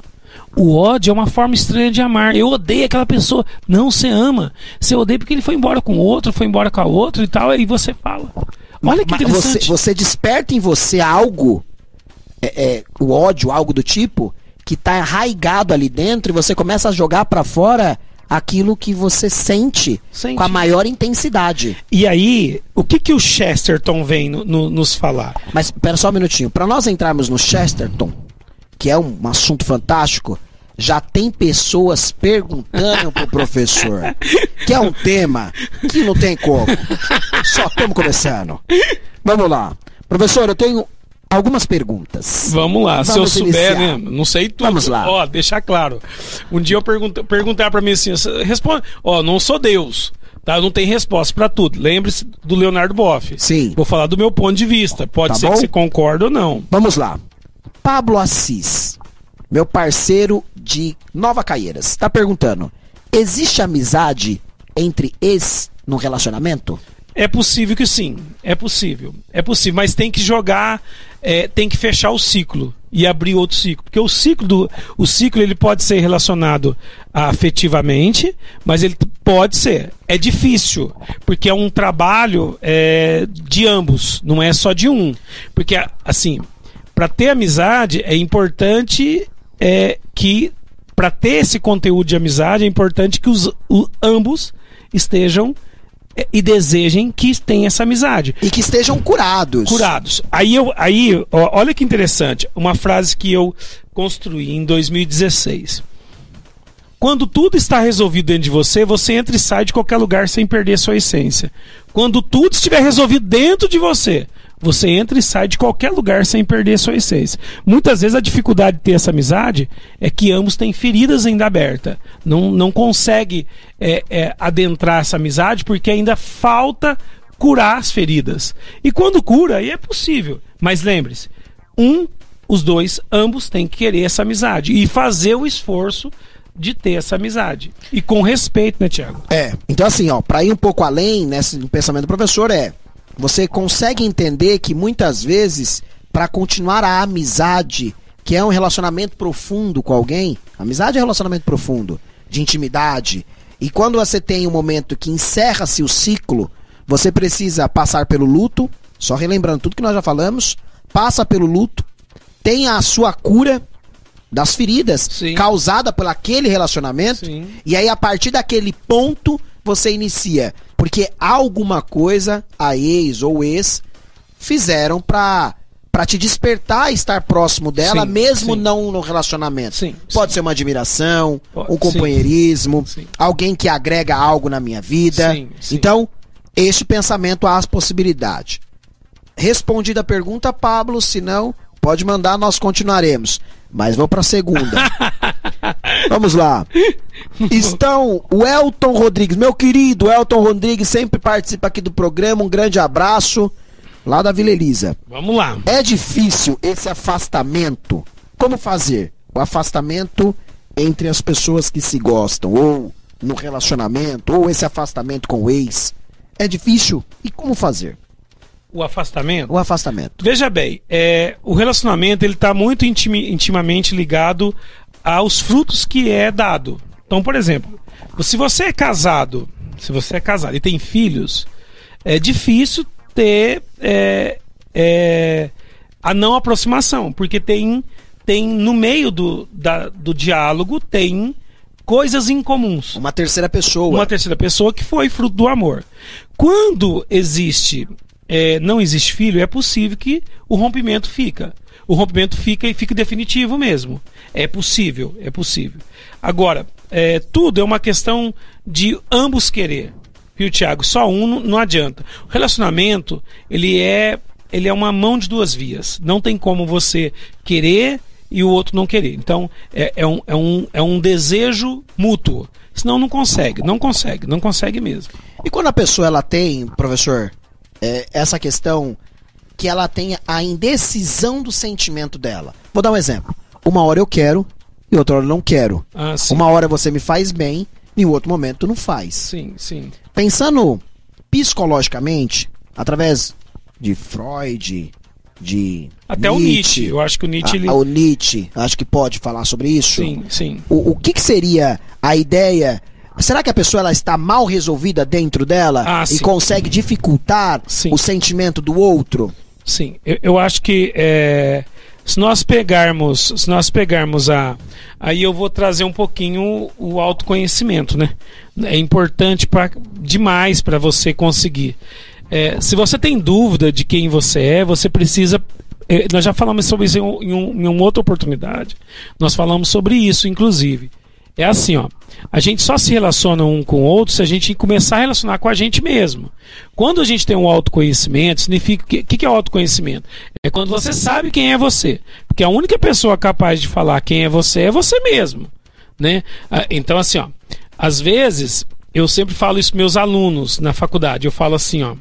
[0.55, 2.35] O ódio é uma forma estranha de amar.
[2.35, 3.45] Eu odeio aquela pessoa.
[3.67, 4.53] Não, você ama.
[4.79, 7.49] Você odeia porque ele foi embora com outro, foi embora com a outra e tal.
[7.49, 8.29] Aí você fala.
[8.85, 9.65] Olha que interessante.
[9.65, 11.63] Você, você desperta em você algo,
[12.41, 14.33] é, é, o ódio, algo do tipo,
[14.65, 17.97] que tá arraigado ali dentro e você começa a jogar pra fora
[18.29, 20.35] aquilo que você sente, Sente.
[20.35, 21.77] com a maior intensidade.
[21.91, 25.35] E aí, o que, que o Chesterton vem no- no- nos falar?
[25.53, 26.49] Mas pera só um minutinho.
[26.49, 28.11] Pra nós entrarmos no Chesterton,
[28.83, 30.37] que é um assunto fantástico,
[30.77, 34.13] já tem pessoas perguntando pro professor.
[34.67, 35.53] Que é um tema
[35.89, 36.65] que não tem como.
[37.45, 38.59] Só estamos começando.
[39.23, 39.71] Vamos lá.
[40.09, 40.85] Professor, eu tenho
[41.29, 42.49] algumas perguntas.
[42.51, 43.97] Vamos lá, se eu Vamos souber, né?
[43.97, 44.67] Não sei tudo.
[44.67, 45.09] Vamos lá.
[45.09, 46.01] Ó, deixar claro.
[46.51, 48.11] Um dia eu pergunto, perguntar pra mim assim,
[48.43, 50.11] responde, ó, não sou Deus.
[50.43, 51.79] Tá, não tem resposta pra tudo.
[51.81, 53.33] Lembre-se do Leonardo Boff.
[53.37, 53.71] Sim.
[53.77, 55.07] Vou falar do meu ponto de vista.
[55.07, 55.53] Pode Tá ser bom?
[55.53, 56.61] que você concorde ou não.
[56.69, 57.17] Vamos lá.
[57.83, 58.97] Pablo Assis,
[59.51, 62.71] meu parceiro de Nova Caieiras, está perguntando:
[63.11, 64.41] existe amizade
[64.73, 66.79] entre ex no relacionamento?
[67.13, 68.17] É possível que sim.
[68.41, 69.13] É possível.
[69.31, 69.75] É possível.
[69.75, 70.81] Mas tem que jogar,
[71.21, 73.83] é, tem que fechar o ciclo e abrir outro ciclo.
[73.83, 74.71] Porque o ciclo do.
[74.97, 76.75] O ciclo ele pode ser relacionado
[77.13, 79.91] afetivamente, mas ele pode ser.
[80.07, 80.91] É difícil.
[81.25, 85.13] Porque é um trabalho é, de ambos, não é só de um.
[85.53, 86.39] Porque, assim,
[86.95, 89.27] para ter amizade é importante
[89.59, 90.51] é, que.
[90.95, 94.53] Para ter esse conteúdo de amizade, é importante que os o- ambos
[94.93, 95.55] estejam
[96.15, 98.35] é, e desejem que tenha essa amizade.
[98.43, 99.67] E que estejam curados.
[99.67, 100.21] Curados.
[100.31, 103.55] Aí, eu, aí ó, olha que interessante, uma frase que eu
[103.91, 105.81] construí em 2016.
[106.99, 110.45] Quando tudo está resolvido dentro de você, você entra e sai de qualquer lugar sem
[110.45, 111.51] perder sua essência.
[111.91, 114.27] Quando tudo estiver resolvido dentro de você,
[114.63, 117.39] você entra e sai de qualquer lugar sem perder sua essência.
[117.65, 121.97] Muitas vezes a dificuldade de ter essa amizade é que ambos têm feridas ainda abertas.
[122.25, 123.45] Não, não consegue
[123.79, 126.97] é, é, adentrar essa amizade porque ainda falta
[127.37, 128.55] curar as feridas.
[128.83, 130.39] E quando cura, aí é possível.
[130.61, 131.29] Mas lembre-se,
[131.77, 132.07] um,
[132.47, 136.09] os dois, ambos têm que querer essa amizade e fazer o esforço
[136.55, 137.73] de ter essa amizade.
[137.91, 139.23] E com respeito, né, Tiago?
[139.29, 139.53] É.
[139.67, 142.73] Então, assim, ó, pra ir um pouco além nesse pensamento do professor, é.
[143.17, 149.83] Você consegue entender que muitas vezes, pra continuar a amizade, que é um relacionamento profundo
[149.83, 151.99] com alguém, amizade é relacionamento profundo,
[152.29, 153.25] de intimidade.
[153.59, 156.51] E quando você tem um momento que encerra-se o ciclo,
[156.87, 160.57] você precisa passar pelo luto, só relembrando tudo que nós já falamos,
[160.91, 161.83] passa pelo luto,
[162.41, 163.61] tem a sua cura
[164.31, 165.35] das feridas Sim.
[165.35, 167.25] causada por aquele relacionamento.
[167.25, 167.47] Sim.
[167.65, 170.53] E aí, a partir daquele ponto, você inicia.
[170.75, 173.81] Porque alguma coisa a ex ou ex
[174.37, 175.55] fizeram pra,
[175.91, 178.61] pra te despertar e estar próximo dela, Sim, mesmo sim.
[178.61, 179.75] não no relacionamento.
[179.75, 182.85] Sim, Pode ser uma admiração, Pode, um companheirismo,
[183.17, 185.31] alguém que agrega algo na minha vida.
[185.33, 185.75] Sim, sim.
[185.75, 186.09] Então,
[186.55, 188.59] este pensamento há as possibilidades.
[189.35, 193.39] Respondida a pergunta, Pablo, se não, pode mandar, nós continuaremos.
[193.71, 194.77] Mas vou pra segunda.
[196.09, 196.65] Vamos lá.
[197.51, 202.43] Estão o Elton Rodrigues, meu querido Elton Rodrigues, sempre participa aqui do programa.
[202.43, 203.51] Um grande abraço
[204.05, 204.97] lá da Vila Elisa.
[205.07, 205.57] Vamos lá.
[205.65, 208.03] É difícil esse afastamento.
[208.37, 209.13] Como fazer?
[209.33, 210.35] O afastamento
[210.75, 215.93] entre as pessoas que se gostam, ou no relacionamento, ou esse afastamento com o ex.
[216.37, 217.03] É difícil.
[217.23, 217.97] E como fazer?
[218.71, 219.53] O afastamento.
[219.53, 220.23] O afastamento.
[220.23, 224.53] Veja bem, é, o relacionamento ele está muito intimamente ligado
[225.03, 226.79] aos frutos que é dado.
[227.05, 227.79] Então, por exemplo,
[228.21, 231.45] se você é casado, se você é casado e tem filhos,
[232.05, 234.39] é difícil ter é,
[234.73, 235.49] é,
[236.01, 237.83] a não aproximação, porque tem,
[238.25, 241.35] tem no meio do, da- do diálogo tem
[241.85, 243.95] coisas incomuns Uma terceira pessoa.
[243.97, 245.83] uma terceira pessoa que foi fruto do amor.
[246.37, 247.87] Quando existe,
[248.27, 251.53] é, não existe filho, é possível que o rompimento fica.
[251.87, 254.01] O rompimento fica e fica definitivo mesmo.
[254.33, 255.79] É possível, é possível.
[256.21, 258.33] Agora, é, tudo é uma questão
[258.65, 259.93] de ambos querer.
[260.35, 260.83] Viu, Tiago?
[260.83, 262.03] Só um não, adianta.
[262.27, 264.19] O relacionamento, ele é,
[264.51, 265.99] ele é uma mão de duas vias.
[266.03, 267.99] Não tem como você querer
[268.31, 269.13] e o outro não querer.
[269.13, 272.47] Então, é, é, um, é, um, é um desejo mútuo.
[272.73, 275.13] Senão não consegue, não consegue, não consegue mesmo.
[275.45, 277.31] E quando a pessoa ela tem, professor,
[277.79, 278.97] é, essa questão
[279.57, 282.53] que ela tem a indecisão do sentimento dela.
[282.73, 283.35] Vou dar um exemplo.
[283.65, 284.45] Uma hora eu quero
[284.91, 285.85] e outra hora eu não quero.
[285.93, 286.15] Ah.
[286.31, 289.13] Uma hora você me faz bem em outro momento tu não faz.
[289.15, 289.91] Sim, sim.
[290.13, 290.79] Pensando
[291.29, 293.35] psicologicamente, através
[293.79, 294.91] de Freud,
[295.41, 296.85] de Até o Nietzsche.
[296.85, 297.57] Eu acho que o Nietzsche.
[297.57, 300.01] a- ele- o Nietzsche, acho que pode falar sobre isso.
[300.01, 300.61] Sim, sim.
[300.69, 302.81] O, o que, que seria a ideia?
[303.19, 306.17] Será que a pessoa ela está mal resolvida dentro dela Ah, e sim.
[306.19, 307.89] consegue dificultar Sim.
[307.93, 309.31] o sentimento do outro?
[309.65, 311.63] Sim, eu, eu acho que é,
[312.05, 314.57] se nós pegarmos, se nós pegarmos a,
[314.99, 318.09] aí eu vou trazer um pouquinho o, autoconhecimento, né?
[318.63, 321.75] É importante pra, demais para você conseguir.
[322.29, 325.41] É, se você tem dúvida de quem você é, você precisa.
[325.87, 328.75] é, nós já falamos sobre isso em um- em uma outra oportunidade.
[329.19, 330.89] Nós falamos sobre isso, inclusive.
[331.37, 331.87] É assim, ó.
[332.31, 335.39] A gente só se relaciona um com o outro se a gente começar a relacionar
[335.39, 336.31] com a gente mesmo.
[336.75, 338.83] Quando a gente tem um autoconhecimento, significa.
[338.83, 340.07] O que, que é autoconhecimento?
[340.43, 341.99] É quando você sabe quem é você.
[342.27, 345.47] Porque a única pessoa capaz de falar quem é você é você mesmo.
[345.99, 346.23] Né?
[346.49, 347.27] Ah, Então, assim, ó.
[347.77, 351.25] Às vezes, eu sempre falo isso para meus alunos na faculdade.
[351.25, 351.95] Eu falo assim, ó.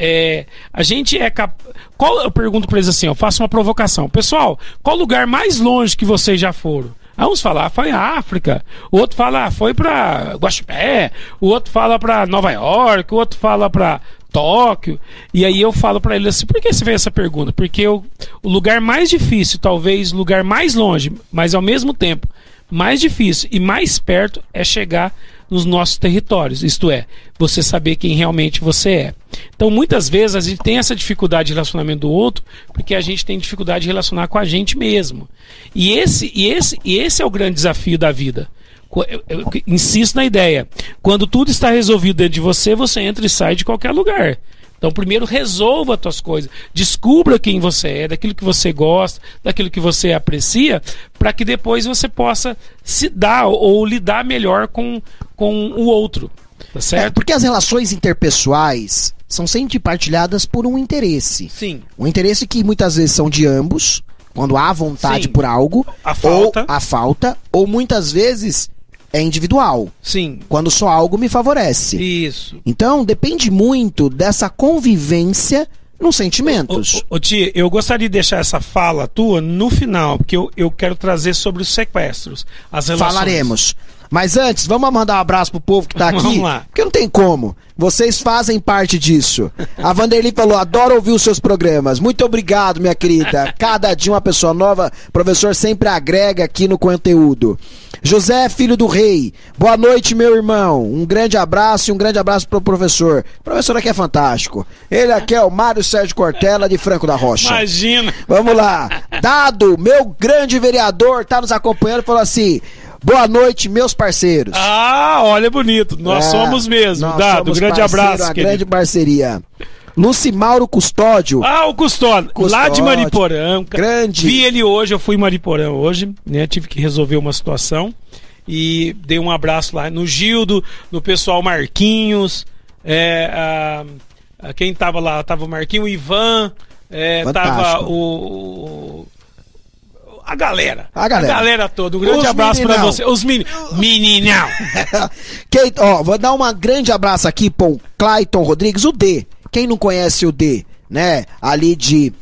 [0.00, 1.52] É, a gente é cap...
[1.96, 4.08] qual eu pergunto para eles assim, eu faço uma provocação.
[4.08, 6.94] Pessoal, qual o lugar mais longe que vocês já foram?
[7.18, 8.64] Aí uns falam, ah, foi a África.
[8.92, 11.10] O outro fala, ah, foi para Guaxupé.
[11.40, 13.12] O outro fala para Nova York.
[13.12, 14.00] O outro fala para
[14.32, 15.00] Tóquio.
[15.34, 17.52] E aí eu falo para ele assim, por que você fez essa pergunta?
[17.52, 18.04] Porque o,
[18.40, 22.28] o lugar mais difícil, talvez lugar mais longe, mas ao mesmo tempo
[22.70, 25.12] mais difícil e mais perto é chegar
[25.50, 27.06] nos nossos territórios, isto é,
[27.38, 29.14] você saber quem realmente você é.
[29.54, 33.24] Então, muitas vezes a gente tem essa dificuldade de relacionamento do outro porque a gente
[33.24, 35.28] tem dificuldade de relacionar com a gente mesmo.
[35.74, 38.48] E esse, e esse, e esse é o grande desafio da vida.
[38.90, 40.68] Co- Eu, eu insisto na ideia.
[41.02, 44.38] Quando tudo está resolvido dentro de você, você entra e sai de qualquer lugar.
[44.78, 49.70] Então, primeiro resolva as tuas coisas, descubra quem você é, daquilo que você gosta, daquilo
[49.70, 50.80] que você aprecia,
[51.18, 55.02] para que depois você possa se dar ou, lidar melhor com,
[55.34, 56.30] com o outro.
[56.72, 57.14] Tá É, certo?
[57.14, 61.48] porque as relações interpessoais são sempre partilhadas por um interesse.
[61.48, 61.82] Sim.
[61.98, 64.02] Um interesse que muitas vezes são de ambos,
[64.34, 65.30] quando há vontade Sim.
[65.32, 66.60] por algo, A falta.
[66.60, 68.70] ou a falta, ou muitas vezes
[69.12, 70.40] é individual, Sim.
[70.48, 71.96] quando só algo me favorece.
[71.96, 72.56] Isso.
[72.64, 75.68] Então depende muito dessa convivência
[76.00, 77.02] nos sentimentos.
[77.10, 80.70] Ô, ô, Tia, eu gostaria de deixar essa fala tua no final, porque eu, eu
[80.70, 82.46] quero trazer sobre os sequestros.
[82.70, 83.12] As relações.
[83.12, 83.76] Falaremos.
[84.10, 86.22] Mas antes, vamos mandar um abraço pro povo que tá aqui.
[86.22, 86.64] Vamos lá.
[86.66, 87.56] Porque não tem como.
[87.76, 89.52] Vocês fazem parte disso.
[89.76, 92.00] A Vanderly falou: adoro ouvir os seus programas.
[92.00, 93.54] Muito obrigado, minha querida.
[93.58, 94.90] Cada dia uma pessoa nova.
[95.12, 97.58] Professor sempre agrega aqui no conteúdo.
[98.02, 99.32] José, filho do rei.
[99.56, 100.84] Boa noite, meu irmão.
[100.84, 103.24] Um grande abraço e um grande abraço pro professor.
[103.40, 104.66] O professor aqui é fantástico.
[104.90, 107.48] Ele aqui é o Mário Sérgio Cortella de Franco da Rocha.
[107.48, 108.12] Imagina.
[108.26, 108.88] Vamos lá.
[109.20, 112.60] Dado, meu grande vereador, tá nos acompanhando falou assim:
[113.02, 114.52] Boa noite, meus parceiros.
[114.56, 115.96] Ah, olha, bonito.
[115.98, 117.06] Nós É, somos mesmo.
[117.16, 118.48] Dado, somos grande parceiro, abraço, Uma querido.
[118.48, 119.42] grande parceria.
[119.96, 121.42] Lucimauro Custódio.
[121.44, 122.72] Ah, o Custódio, lá Custódio.
[122.74, 123.64] de Mariporã.
[123.68, 124.26] Grande.
[124.26, 126.46] Vi ele hoje, eu fui em Mariporã hoje, né?
[126.46, 127.92] Tive que resolver uma situação.
[128.46, 132.46] E dei um abraço lá no Gildo, no pessoal Marquinhos.
[132.84, 133.84] É, a-
[134.48, 135.22] a quem tava lá?
[135.22, 136.52] Tava o Marquinho, o Ivan.
[136.90, 139.06] É, tava o, o-
[140.28, 140.90] A galera.
[140.94, 141.70] A galera.
[141.70, 141.96] toda.
[141.96, 142.92] Um grande Os abraço pra meninão.
[142.92, 143.02] você.
[143.02, 143.46] Os meni...
[143.78, 144.46] meninão.
[145.48, 149.26] Quem, ó, vou dar um grande abraço aqui pro Clayton Rodrigues, o D.
[149.50, 151.24] Quem não conhece o D, né?
[151.40, 152.12] Ali de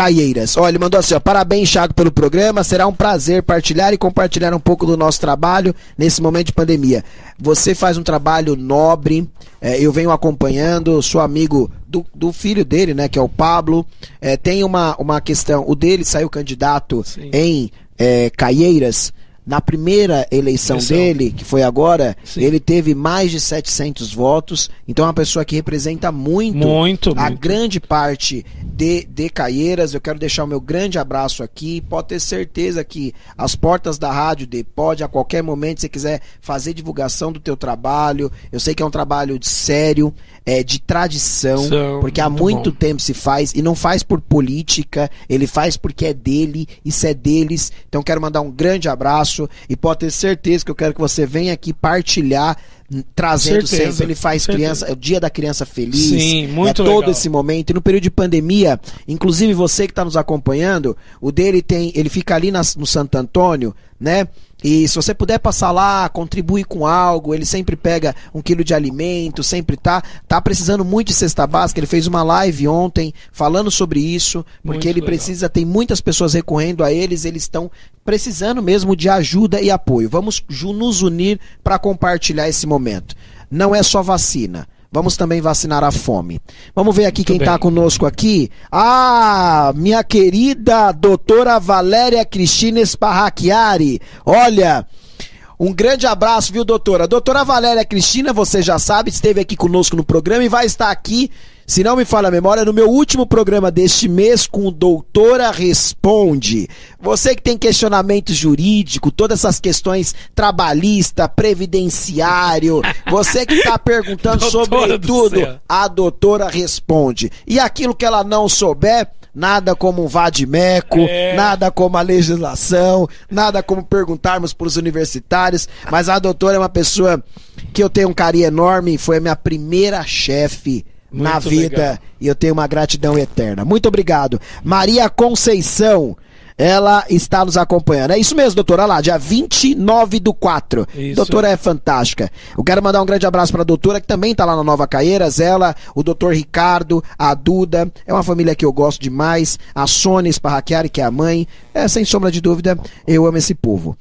[0.00, 0.56] Caieiras.
[0.56, 2.64] Ó, ele mandou assim, ó, parabéns, Thiago, pelo programa.
[2.64, 7.04] Será um prazer partilhar e compartilhar um pouco do nosso trabalho nesse momento de pandemia.
[7.38, 9.28] Você faz um trabalho nobre,
[9.60, 13.84] é, eu venho acompanhando, sou amigo do, do filho dele, né, que é o Pablo.
[14.22, 17.28] É, tem uma, uma questão, o dele saiu candidato Sim.
[17.30, 19.12] em é, Caieiras.
[19.46, 20.96] Na primeira eleição, Eleição.
[20.96, 22.42] dele, que foi agora, Sim.
[22.42, 24.70] ele teve mais de 700 votos.
[24.86, 27.40] Então é uma pessoa que representa muito, Muito, a muito.
[27.40, 28.44] grande parte
[28.80, 29.92] de, de Caieiras.
[29.92, 31.82] Eu quero deixar o meu grande abraço aqui.
[31.82, 36.22] Pode ter certeza que as portas da rádio de pode a qualquer momento, se quiser
[36.40, 38.32] fazer divulgação do teu trabalho.
[38.50, 40.14] Eu sei que é um trabalho sério,
[40.46, 42.76] é de tradição, São, porque há muito bom.
[42.76, 47.14] tempo se faz e não faz por política, ele faz porque é dele, isso é
[47.14, 47.70] deles.
[47.88, 51.26] Então quero mandar um grande abraço e pode ter certeza que eu quero que você
[51.26, 52.56] venha aqui partilhar
[53.14, 54.56] trazendo Certeza, sempre ele faz certeza.
[54.58, 55.96] criança, é o dia da criança feliz.
[56.08, 57.10] Sim, muito é todo legal.
[57.12, 61.62] esse momento e no período de pandemia, inclusive você que está nos acompanhando, o dele
[61.62, 64.26] tem, ele fica ali nas- no Santo Antônio, né?
[64.62, 68.74] E se você puder passar lá, contribuir com algo, ele sempre pega um quilo de
[68.74, 71.80] alimento, sempre tá, tá precisando muito de cesta básica.
[71.80, 75.06] Ele fez uma live ontem falando sobre isso, porque Muito ele legal.
[75.06, 77.70] precisa, tem muitas pessoas recorrendo a eles, eles estão
[78.04, 80.10] precisando mesmo de ajuda e apoio.
[80.10, 83.14] Vamos nos unir para compartilhar esse momento.
[83.50, 84.68] Não é só vacina.
[84.92, 86.40] Vamos também vacinar a fome.
[86.74, 87.46] Vamos ver aqui quem bem.
[87.46, 88.50] está conosco aqui.
[88.72, 94.00] Ah, minha querida doutora Valéria Cristina Esparrachiari.
[94.26, 94.84] Olha,
[95.60, 97.06] um grande abraço, viu, doutora?
[97.06, 101.30] Doutora Valéria Cristina, você já sabe, esteve aqui conosco no programa e vai estar aqui,
[101.70, 105.52] se não me falha a memória, no meu último programa deste mês com o Doutora
[105.52, 106.68] Responde.
[107.00, 114.98] Você que tem questionamento jurídico, todas essas questões trabalhista, previdenciário, você que está perguntando sobre
[114.98, 117.30] tudo, a doutora responde.
[117.46, 121.36] E aquilo que ela não souber, nada como um vadimeco, É.
[121.36, 125.68] nada como a legislação, nada como perguntarmos para os universitários.
[125.88, 127.22] Mas a doutora é uma pessoa
[127.72, 131.98] que eu tenho um carinho enorme, foi a minha primeira chefe na Muito vida legal.
[132.20, 133.64] e eu tenho uma gratidão eterna.
[133.64, 134.40] Muito obrigado.
[134.62, 136.16] Maria Conceição.
[136.58, 138.10] Ela está nos acompanhando.
[138.10, 138.82] É isso mesmo, doutora.
[138.82, 140.86] Olha lá, dia 29 do 4.
[140.94, 141.16] Isso.
[141.16, 142.30] Doutora é fantástica.
[142.54, 144.86] Eu quero mandar um grande abraço para a doutora, que também está lá na Nova
[144.86, 145.40] Caieiras.
[145.40, 147.90] Ela, o doutor Ricardo, a Duda.
[148.06, 149.58] É uma família que eu gosto demais.
[149.74, 151.48] A Sônia Esparraquiari, que é a mãe.
[151.72, 153.96] É, sem sombra de dúvida, eu amo esse povo.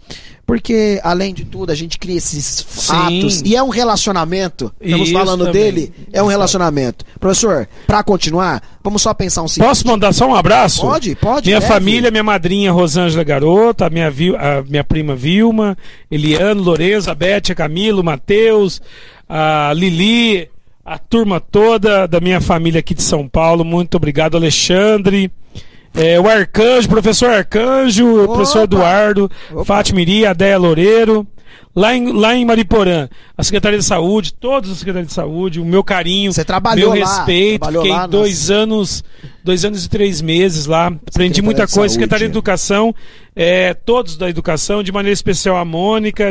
[0.50, 2.92] Porque, além de tudo, a gente cria esses Sim.
[2.92, 3.44] atos.
[3.46, 4.74] E é um relacionamento.
[4.82, 5.62] Estamos Isso falando também.
[5.62, 5.94] dele.
[6.12, 7.06] É um relacionamento.
[7.20, 9.68] Professor, para continuar, vamos só pensar um seguinte.
[9.68, 10.82] Posso mandar só um abraço?
[10.82, 11.72] Pode, pode, Minha deve.
[11.72, 15.78] família, minha madrinha Rosângela Garota, a minha, a minha prima Vilma,
[16.10, 18.82] Eliano, Lourenço, a Bete, a Camilo, Matheus,
[19.30, 20.50] a Lili,
[20.84, 23.64] a turma toda da minha família aqui de São Paulo.
[23.64, 25.32] Muito obrigado, Alexandre.
[25.94, 28.34] É, o Arcanjo, professor Arcanjo, o Opa!
[28.34, 29.66] professor Eduardo, Opa!
[29.66, 31.28] Fátima Iri, a Déia Loureiro.
[31.76, 35.66] Lá em, lá em Mariporã, a Secretaria de Saúde, todos os secretários de saúde, o
[35.66, 39.04] meu carinho, Você trabalhou meu lá, respeito, trabalhou fiquei lá dois anos,
[39.44, 41.94] dois anos e três meses lá, aprendi muita coisa, Saúde.
[41.94, 42.94] Secretaria de Educação,
[43.36, 46.26] é, todos da educação, de maneira especial a Mônica,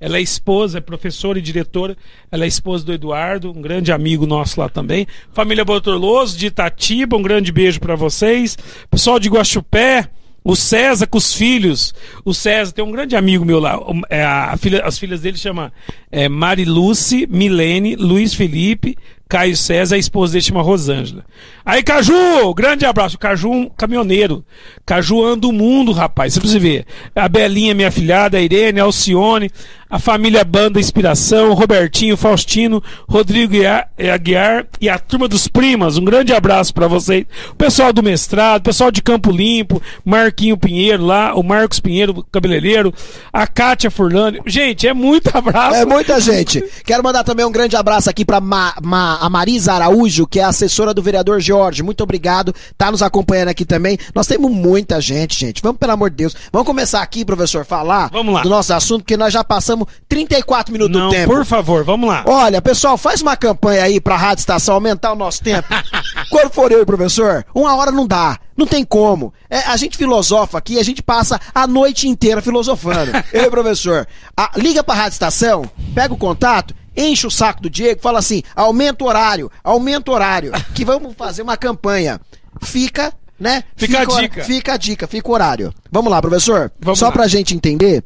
[0.00, 1.96] ela é esposa, é professora e diretora,
[2.30, 5.06] ela é esposa do Eduardo, um grande amigo nosso lá também.
[5.32, 8.56] Família Bortoloso, de Itatiba, um grande beijo pra vocês.
[8.90, 10.08] Pessoal de Guaxupé,
[10.44, 11.92] o César com os filhos.
[12.24, 13.78] O César tem um grande amigo meu lá.
[14.08, 14.24] é,
[14.56, 15.72] filha- as filhas dele chama
[16.10, 18.96] é, Mariluce, Milene, Luiz Felipe,
[19.28, 21.24] Caio César, a esposa dele chama Rosângela.
[21.64, 23.18] Aí, Caju, grande abraço.
[23.18, 24.42] Caju, um caminhoneiro.
[24.86, 26.32] Caju anda o mundo, rapaz.
[26.32, 26.86] Você precisa ver.
[27.14, 29.50] A Belinha, minha filhada, a Irene, a Alcione,
[29.90, 35.98] a família Banda Inspiração, Robertinho, Faustino, Rodrigo Ia- Aguiar e a turma dos primas.
[35.98, 37.26] Um grande abraço pra vocês.
[37.50, 42.24] O pessoal do mestrado, o pessoal de Campo Limpo, Marquinho Pinheiro lá, o Marcos Pinheiro,
[42.32, 42.94] cabeleireiro,
[43.30, 44.40] a Kátia Furlani.
[44.46, 45.76] Gente, é muito abraço.
[45.76, 46.64] É muita gente.
[46.86, 50.44] Quero mandar também um grande abraço aqui pra Ma- Ma- a Marisa Araújo, que é
[50.44, 51.82] assessora do vereador Jorge.
[51.82, 52.54] Muito obrigado.
[52.76, 53.98] Tá nos acompanhando aqui também.
[54.14, 55.62] Nós temos muita gente, gente.
[55.62, 56.34] Vamos, pelo amor de Deus.
[56.52, 58.42] Vamos começar aqui, professor, falar Vamos lá.
[58.42, 61.32] do nosso assunto, porque nós já passamos 34 minutos Não, do tempo.
[61.32, 62.24] por favor, vamos lá.
[62.26, 65.68] Olha, pessoal, faz uma campanha aí pra Rádio Estação aumentar o nosso tempo.
[66.30, 68.38] Quando for eu e professor, uma hora não dá.
[68.56, 69.32] Não tem como.
[69.48, 73.12] É, a gente filosofa aqui, a gente passa a noite inteira filosofando.
[73.32, 74.06] eu e professor.
[74.36, 78.42] Ah, liga pra Rádio Estação, pega o contato, enche o saco do Diego, fala assim:
[78.54, 82.20] aumenta o horário, aumenta o horário, que vamos fazer uma campanha.
[82.62, 83.64] Fica, né?
[83.76, 84.44] Fica a o hora- dica.
[84.44, 85.72] Fica a dica, fica o horário.
[85.90, 86.70] Vamos lá, professor.
[86.80, 87.12] Vamos Só lá.
[87.12, 88.02] pra gente entender.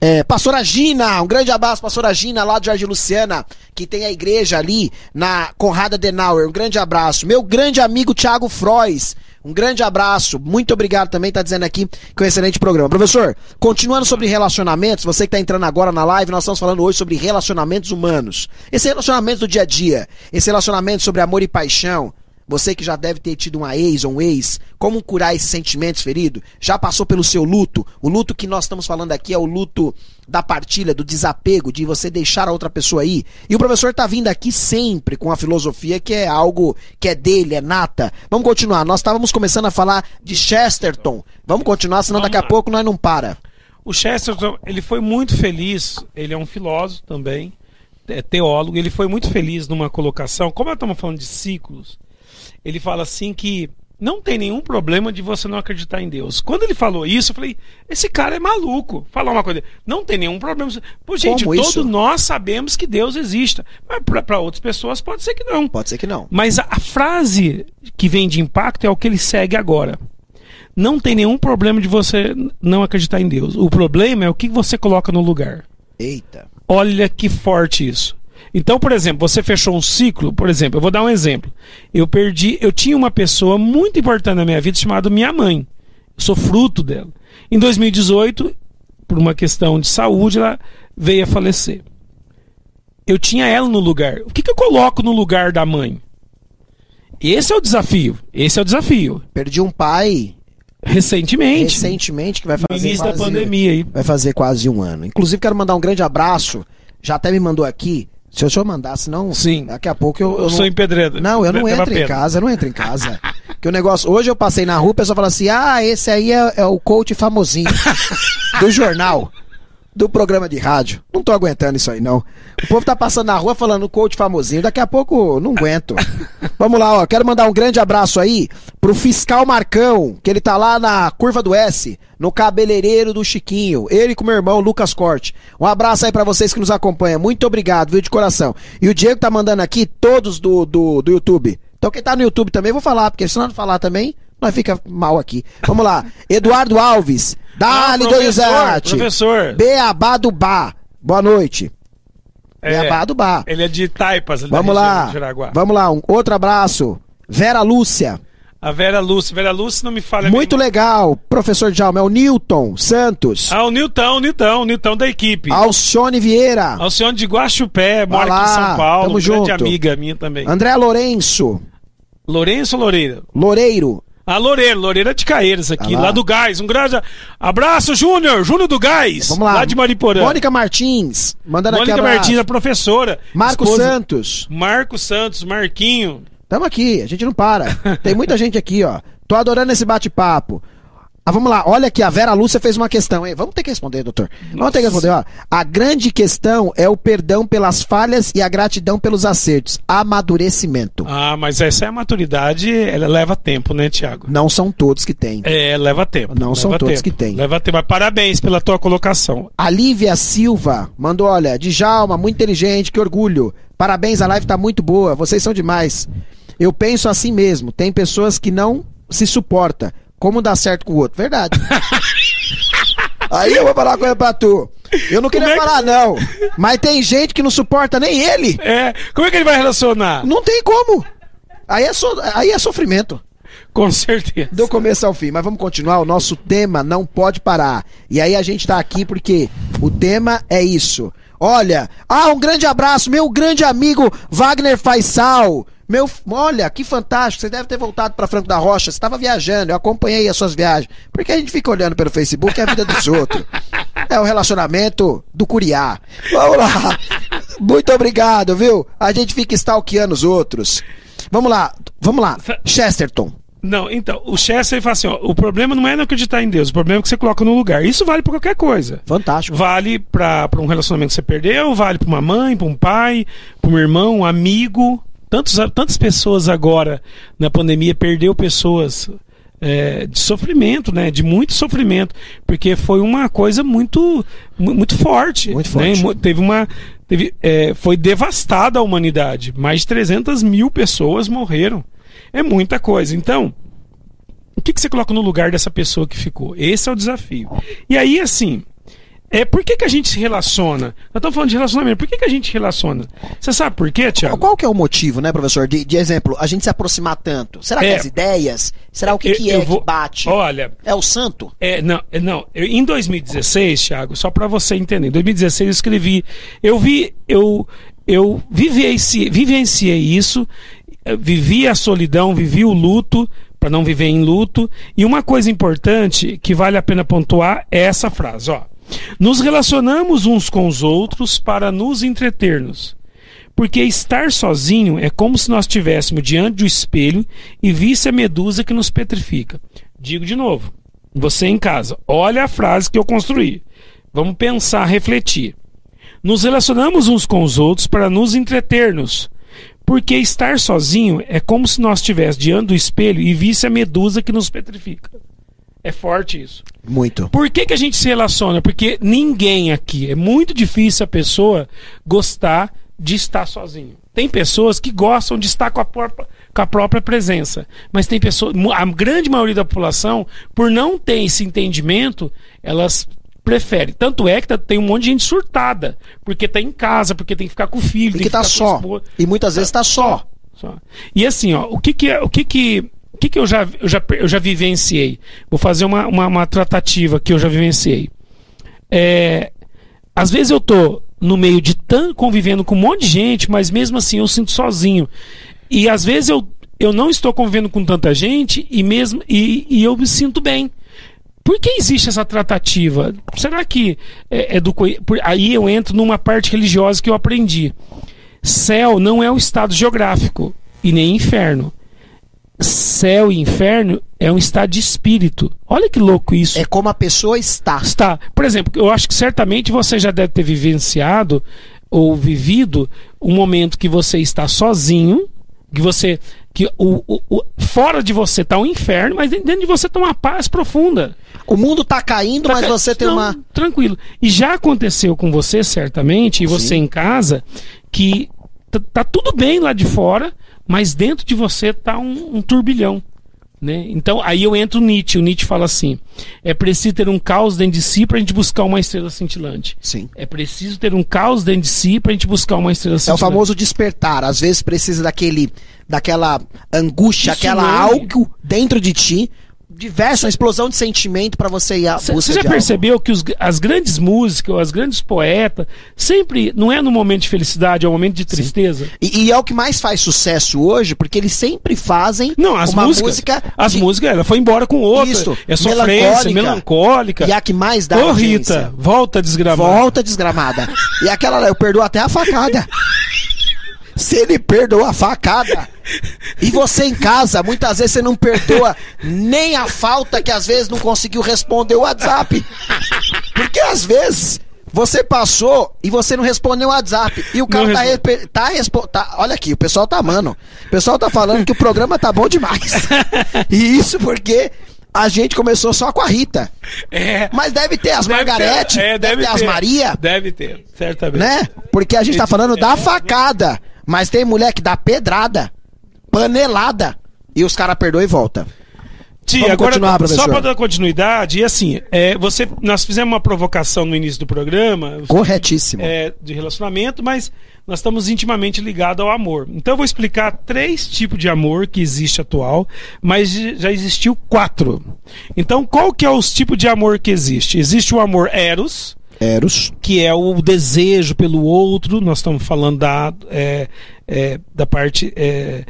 [0.00, 3.44] É, pastora Gina, um grande abraço, pastora Gina, lá do Jardim Luciana,
[3.74, 6.48] que tem a igreja ali na Conrada Denauer.
[6.48, 7.26] Um grande abraço.
[7.26, 9.14] Meu grande amigo Thiago Frois.
[9.44, 12.88] Um grande abraço, muito obrigado também, tá dizendo aqui que é um excelente programa.
[12.88, 16.98] Professor, continuando sobre relacionamentos, você que tá entrando agora na live, nós estamos falando hoje
[16.98, 18.48] sobre relacionamentos humanos.
[18.72, 22.12] Esse relacionamento do dia a dia, esse relacionamento sobre amor e paixão,
[22.48, 26.02] você que já deve ter tido uma ex ou um ex, como curar esses sentimentos
[26.02, 26.42] feridos?
[26.60, 27.84] Já passou pelo seu luto?
[28.00, 29.94] O luto que nós estamos falando aqui é o luto
[30.28, 33.24] da partilha, do desapego, de você deixar a outra pessoa aí.
[33.48, 37.14] E o professor tá vindo aqui sempre com a filosofia que é algo que é
[37.14, 38.12] dele, é nata.
[38.30, 38.84] Vamos continuar.
[38.84, 41.24] Nós estávamos começando a falar de Chesterton.
[41.44, 43.36] Vamos continuar, senão daqui a pouco nós não para.
[43.84, 47.52] O Chesterton, ele foi muito feliz, ele é um filósofo também,
[48.08, 51.96] é teólogo, ele foi muito feliz numa colocação, como nós estamos falando de ciclos,
[52.66, 56.40] ele fala assim que não tem nenhum problema de você não acreditar em Deus.
[56.42, 57.56] Quando ele falou isso, eu falei,
[57.88, 59.06] esse cara é maluco.
[59.10, 60.70] Falar uma coisa, não tem nenhum problema.
[61.06, 61.84] Pô, gente, Como todos isso?
[61.84, 65.66] nós sabemos que Deus existe, mas para outras pessoas pode ser que não.
[65.66, 66.26] Pode ser que não.
[66.30, 67.64] Mas a, a frase
[67.96, 69.98] que vem de impacto é o que ele segue agora.
[70.76, 73.56] não tem nenhum problema de você não acreditar em Deus.
[73.56, 75.64] O problema é o que você coloca no lugar.
[75.98, 76.46] Eita.
[76.68, 78.14] Olha que forte isso.
[78.54, 81.52] Então, por exemplo, você fechou um ciclo, por exemplo, eu vou dar um exemplo.
[81.92, 85.66] Eu perdi, eu tinha uma pessoa muito importante na minha vida chamada minha mãe.
[86.16, 87.08] Eu sou fruto dela.
[87.50, 88.54] Em 2018,
[89.06, 90.58] por uma questão de saúde, ela
[90.96, 91.82] veio a falecer.
[93.06, 94.20] Eu tinha ela no lugar.
[94.22, 96.00] O que, que eu coloco no lugar da mãe?
[97.20, 98.18] Esse é o desafio.
[98.32, 99.22] Esse é o desafio.
[99.32, 100.34] Perdi um pai
[100.84, 101.74] Recentemente.
[101.74, 103.82] recentemente que vai No fazer início da quase- pandemia aí.
[103.84, 105.04] Vai fazer quase um ano.
[105.06, 106.64] Inclusive, quero mandar um grande abraço.
[107.02, 108.08] Já até me mandou aqui.
[108.36, 109.32] Se o senhor mandar, senão.
[109.32, 109.64] Sim.
[109.64, 110.36] Daqui a pouco eu.
[110.36, 111.22] eu Eu sou em pedreiro.
[111.22, 113.18] Não, eu não Leva entro em casa, eu não entro em casa.
[113.62, 114.10] que o negócio.
[114.10, 116.78] Hoje eu passei na rua, o pessoal fala assim: ah, esse aí é, é o
[116.78, 117.70] coach famosinho
[118.60, 119.32] do jornal,
[119.96, 121.02] do programa de rádio.
[121.12, 122.18] Não tô aguentando isso aí, não.
[122.62, 124.60] O povo tá passando na rua falando coach famosinho.
[124.60, 125.96] Daqui a pouco não aguento.
[126.58, 127.06] Vamos lá, ó.
[127.06, 128.46] Quero mandar um grande abraço aí
[128.78, 133.86] pro fiscal Marcão, que ele tá lá na curva do S, no cabeleireiro do Chiquinho.
[133.90, 135.34] Ele com meu irmão Lucas Corte.
[135.58, 137.18] Um abraço aí pra vocês que nos acompanham.
[137.18, 138.54] Muito obrigado, viu, de coração.
[138.82, 141.58] E o Diego tá mandando aqui todos do, do, do YouTube.
[141.78, 144.78] Então quem tá no YouTube também, vou falar, porque se não falar também, nós fica
[144.86, 145.42] mal aqui.
[145.66, 146.04] Vamos lá.
[146.28, 147.34] Eduardo Alves.
[147.56, 148.90] Dali, Ah, Donizete.
[148.96, 149.54] professor.
[149.54, 150.74] Beabá do Bar.
[151.00, 151.70] Boa noite.
[152.60, 153.44] É, Beabá do Bar.
[153.46, 155.10] Ele é de Taipas, Vamos lá.
[155.54, 155.90] Vamos lá.
[155.90, 156.98] Um outro abraço.
[157.28, 158.20] Vera Lúcia.
[158.60, 159.34] A Vera Lúcia.
[159.34, 160.28] Vera Lúcia não me fala.
[160.28, 161.16] Muito legal.
[161.28, 162.00] Professor Djalma.
[162.00, 163.52] É o Newton Santos.
[163.52, 165.52] Ah, o Nilton, o Nilton, o Nilton da equipe.
[165.52, 166.74] Alcione Vieira.
[166.78, 169.02] Alcione de Guaxupé, mora aqui em São Paulo.
[169.08, 169.64] tamo grande junto.
[169.64, 170.48] amiga minha também.
[170.48, 171.60] André Lourenço.
[172.26, 173.22] Lourenço ou Loureira?
[173.34, 174.02] Loureiro.
[174.26, 176.04] Ah, Loureira, Loureira de Caeiras aqui, Ah lá.
[176.06, 176.60] lá do Gás.
[176.60, 177.00] Um grande
[177.38, 179.28] abraço, Júnior, Júnior do Gás.
[179.28, 179.54] Vamos lá.
[179.54, 180.20] Lá de Mariporã.
[180.22, 181.36] Mônica Martins.
[181.46, 182.18] Mandando Mônica aqui abraço.
[182.18, 183.20] Martins, a professora.
[183.32, 184.46] Marcos esposa- Santos.
[184.50, 186.24] Marcos Santos, Marquinho.
[186.48, 187.72] Tamo aqui, a gente não para.
[188.02, 189.00] Tem muita gente aqui, ó.
[189.28, 190.60] Tô adorando esse bate-papo.
[191.28, 193.34] Ah, vamos lá, olha aqui, a Vera Lúcia fez uma questão, hein?
[193.34, 194.30] Vamos ter que responder, doutor.
[194.52, 195.24] Vamos ter que responder, ó.
[195.50, 199.80] A grande questão é o perdão pelas falhas e a gratidão pelos acertos.
[199.88, 201.04] Amadurecimento.
[201.08, 204.28] Ah, mas essa é a maturidade, ela leva tempo, né, Tiago?
[204.30, 205.40] Não são todos que têm.
[205.42, 206.32] É, leva tempo.
[206.38, 207.02] Não leva são todos tempo.
[207.02, 207.34] que têm.
[207.34, 207.76] Leva tempo.
[207.76, 209.50] Mas parabéns pela tua colocação.
[209.58, 213.52] A Lívia Silva mandou, olha, Djalma, muito inteligente, que orgulho.
[213.76, 216.08] Parabéns, a live tá muito boa, vocês são demais.
[216.56, 219.92] Eu penso assim mesmo, tem pessoas que não se suporta.
[220.18, 221.16] Como dar certo com o outro?
[221.18, 221.58] Verdade.
[223.30, 224.68] Aí eu vou falar uma coisa pra tu.
[225.10, 226.16] Eu não queria é que- falar, não.
[226.56, 228.56] Mas tem gente que não suporta nem ele.
[228.62, 230.24] É, como é que ele vai relacionar?
[230.24, 231.04] Não tem como.
[231.66, 233.20] Aí é, so- aí é sofrimento.
[233.72, 234.48] Com certeza.
[234.52, 235.30] Do começo ao fim.
[235.30, 235.98] Mas vamos continuar.
[235.98, 237.84] O nosso tema não pode parar.
[238.08, 239.50] E aí a gente tá aqui porque
[239.82, 241.12] o tema é isso.
[241.38, 245.66] Olha, ah, um grande abraço, meu grande amigo Wagner Faisal.
[245.88, 247.40] Meu, olha, que fantástico.
[247.42, 248.90] Você deve ter voltado para Franco da Rocha.
[248.90, 250.88] Você estava viajando, eu acompanhei as suas viagens.
[251.12, 253.44] Porque a gente fica olhando pelo Facebook é a vida dos outros.
[254.08, 255.98] É o relacionamento do Curiá.
[256.32, 256.98] Vamos lá.
[257.60, 258.86] Muito obrigado, viu?
[258.98, 260.82] A gente fica stalkeando os outros.
[261.30, 262.36] Vamos lá, vamos lá.
[262.64, 263.32] Chesterton.
[263.62, 266.68] Não, então, o Chester fala assim: ó, o problema não é não acreditar em Deus,
[266.68, 267.84] o problema é que você coloca no lugar.
[267.84, 269.00] Isso vale pra qualquer coisa.
[269.06, 269.56] Fantástico.
[269.56, 273.26] Vale pra pra um relacionamento que você perdeu, vale pra uma mãe, pra um pai,
[273.60, 275.02] pra um irmão, um amigo.
[275.28, 277.02] Tantos, tantas pessoas agora
[277.38, 279.10] na pandemia perdeu pessoas
[279.60, 281.10] é, de sofrimento, né?
[281.10, 282.14] De muito sofrimento,
[282.46, 284.24] porque foi uma coisa muito
[284.58, 285.50] mu- muito forte.
[285.52, 285.86] Muito né?
[285.94, 286.02] forte.
[286.02, 286.68] Mu- Teve uma
[287.08, 289.52] teve, é, foi devastada a humanidade.
[289.56, 291.84] Mais de 300 mil pessoas morreram.
[292.32, 293.16] É muita coisa.
[293.16, 293.52] Então,
[294.54, 296.54] o que, que você coloca no lugar dessa pessoa que ficou?
[296.56, 297.48] Esse é o desafio.
[297.88, 298.62] E aí, assim,
[299.30, 300.86] é, por que, que a gente se relaciona?
[301.12, 301.96] Nós estamos falando de relacionamento.
[301.98, 303.04] Por que, que a gente se relaciona?
[303.40, 304.38] Você sabe por quê, Tiago?
[304.38, 305.66] Qual que é o motivo, né, professor?
[305.66, 307.62] De, de exemplo, a gente se aproximar tanto.
[307.62, 307.96] Será que É.
[307.96, 308.72] as ideias?
[308.92, 310.28] Será o que, que é que bate?
[310.28, 311.52] Olha, É o santo?
[311.60, 312.46] É, não, é, não.
[312.54, 316.24] Eu, em 2016, Thiago, só para você entender, em 2016 eu escrevi,
[316.62, 317.66] eu vi, eu,
[318.06, 320.48] eu vivenciei, vivenciei isso,
[321.18, 324.70] vivi a solidão, vivi o luto, para não viver em luto.
[324.96, 328.62] E uma coisa importante que vale a pena pontuar é essa frase, ó.
[329.18, 332.96] Nos relacionamos uns com os outros para nos entretermos.
[333.54, 337.24] Porque estar sozinho é como se nós estivéssemos diante do espelho
[337.62, 339.58] e visse a medusa que nos petrifica.
[339.98, 340.72] Digo de novo,
[341.14, 343.62] você em casa, olha a frase que eu construí.
[344.12, 345.56] Vamos pensar, refletir.
[346.22, 349.30] Nos relacionamos uns com os outros para nos entretermos.
[349.86, 354.20] Porque estar sozinho é como se nós estivéssemos diante do espelho e visse a medusa
[354.20, 355.10] que nos petrifica.
[355.86, 356.64] É forte isso.
[356.84, 357.28] Muito.
[357.28, 358.60] Por que, que a gente se relaciona?
[358.60, 361.68] Porque ninguém aqui, é muito difícil a pessoa
[362.04, 363.96] gostar de estar sozinho.
[364.12, 367.68] Tem pessoas que gostam de estar com a, própria, com a própria presença.
[367.92, 372.32] Mas tem pessoas, a grande maioria da população, por não ter esse entendimento,
[372.64, 373.06] elas
[373.44, 373.94] preferem.
[373.96, 377.36] Tanto é que tá, tem um monte de gente surtada, porque tá em casa, porque
[377.36, 378.82] tem que ficar com o filho, porque tá só.
[379.16, 380.26] E muitas vezes tá só.
[380.52, 380.78] só.
[381.14, 383.66] E assim, ó, o que que é, o que que o que, que eu, já,
[383.80, 385.18] eu, já, eu já vivenciei?
[385.50, 388.10] Vou fazer uma, uma, uma tratativa que eu já vivenciei.
[388.90, 389.52] É,
[390.14, 393.70] às vezes eu tô no meio de tanto convivendo com um monte de gente, mas
[393.70, 395.08] mesmo assim eu sinto sozinho.
[395.70, 396.46] E às vezes eu,
[396.78, 400.70] eu não estou convivendo com tanta gente e mesmo e, e eu me sinto bem.
[401.42, 403.14] Por que existe essa tratativa?
[403.34, 403.96] Será que
[404.30, 404.74] é, é do
[405.22, 407.72] aí eu entro numa parte religiosa que eu aprendi.
[408.42, 410.54] Céu não é um estado geográfico
[410.84, 411.72] e nem inferno
[412.60, 415.50] céu e inferno é um estado de espírito.
[415.66, 416.58] Olha que louco isso.
[416.58, 417.78] É como a pessoa está.
[417.82, 418.18] Está.
[418.34, 421.42] Por exemplo, eu acho que certamente você já deve ter vivenciado
[421.90, 422.88] ou vivido
[423.20, 425.28] um momento que você está sozinho,
[425.74, 426.18] que você
[426.54, 430.00] que o, o, o fora de você está um inferno, mas dentro de você está
[430.00, 431.14] uma paz profunda.
[431.46, 432.68] O mundo está caindo, tá mas ca...
[432.68, 433.98] você tem Não, uma tranquilo.
[434.22, 436.76] E já aconteceu com você certamente, e você Sim.
[436.76, 437.44] em casa,
[437.92, 438.30] que
[438.92, 440.32] tá tudo bem lá de fora,
[440.66, 443.02] mas dentro de você está um, um, turbilhão.
[443.60, 443.86] Né?
[443.88, 445.18] Então aí eu entro Nietzsche.
[445.18, 445.98] O Nietzsche fala assim:
[446.44, 449.76] é preciso ter um caos dentro de si para a gente buscar uma estrela cintilante.
[449.80, 450.10] Sim.
[450.14, 453.22] É preciso ter um caos dentro de si para a gente buscar uma estrela cintilante.
[453.22, 454.24] É o famoso despertar.
[454.24, 455.50] Às vezes precisa daquele,
[455.88, 456.40] daquela
[456.72, 459.30] angústia, Isso aquela algo dentro de ti
[459.76, 463.04] diversa, uma explosão de sentimento para você ir à Você já percebeu algo.
[463.04, 467.84] que os, as grandes músicas, as grandes poetas, sempre não é no momento de felicidade,
[467.84, 468.88] é o momento de tristeza?
[469.00, 472.72] E, e, é o que mais faz sucesso hoje, porque eles sempre fazem não, as
[472.72, 473.42] uma músicas, música.
[473.56, 473.78] As de...
[473.78, 475.12] músicas, ela foi embora com outra.
[475.12, 476.42] Isso, é sofrência, melancólica.
[476.42, 477.26] melancólica.
[477.26, 477.98] E a que mais dá.
[477.98, 479.70] Ô, Rita, volta desgramada.
[479.70, 480.68] Volta desgramada.
[481.02, 482.66] e aquela, eu perdoo até a facada.
[484.06, 485.68] Se ele perdoou a facada.
[486.40, 490.68] E você em casa, muitas vezes você não perdoa nem a falta que às vezes
[490.68, 492.44] não conseguiu responder o WhatsApp.
[493.34, 494.38] Porque às vezes
[494.72, 497.24] você passou e você não respondeu o WhatsApp.
[497.34, 497.82] E o cara tá,
[498.32, 500.36] tá, tá, Olha aqui, o pessoal tá amando.
[500.66, 502.74] O pessoal tá falando que o programa tá bom demais.
[503.50, 504.52] E isso porque
[504.94, 506.48] a gente começou só com a Rita.
[506.92, 507.28] É.
[507.32, 509.96] Mas deve ter as Margarete, é, deve, deve, ter, as Maria.
[509.98, 511.18] Deve ter, certamente.
[511.18, 511.48] Né?
[511.72, 513.60] Porque a gente tá falando da facada.
[513.86, 515.52] Mas tem mulher que dá pedrada,
[516.10, 516.98] panelada,
[517.34, 518.46] e os caras perdoam e volta.
[519.26, 519.76] Tia, agora,
[520.06, 524.26] só para dar continuidade, e assim, é, você, nós fizemos uma provocação no início do
[524.26, 525.02] programa.
[525.08, 525.82] Corretíssimo.
[525.82, 527.32] É, de relacionamento, mas
[527.66, 529.48] nós estamos intimamente ligados ao amor.
[529.50, 532.68] Então eu vou explicar três tipos de amor que existe atual,
[533.02, 534.80] mas já existiu quatro.
[535.36, 537.58] Então qual que é os tipos de amor que existe?
[537.58, 539.72] Existe o amor eros, Eros.
[539.80, 542.00] Que é o desejo pelo outro.
[542.00, 543.68] Nós estamos falando da, é,
[544.06, 545.12] é, da parte.
[545.16, 545.64] É,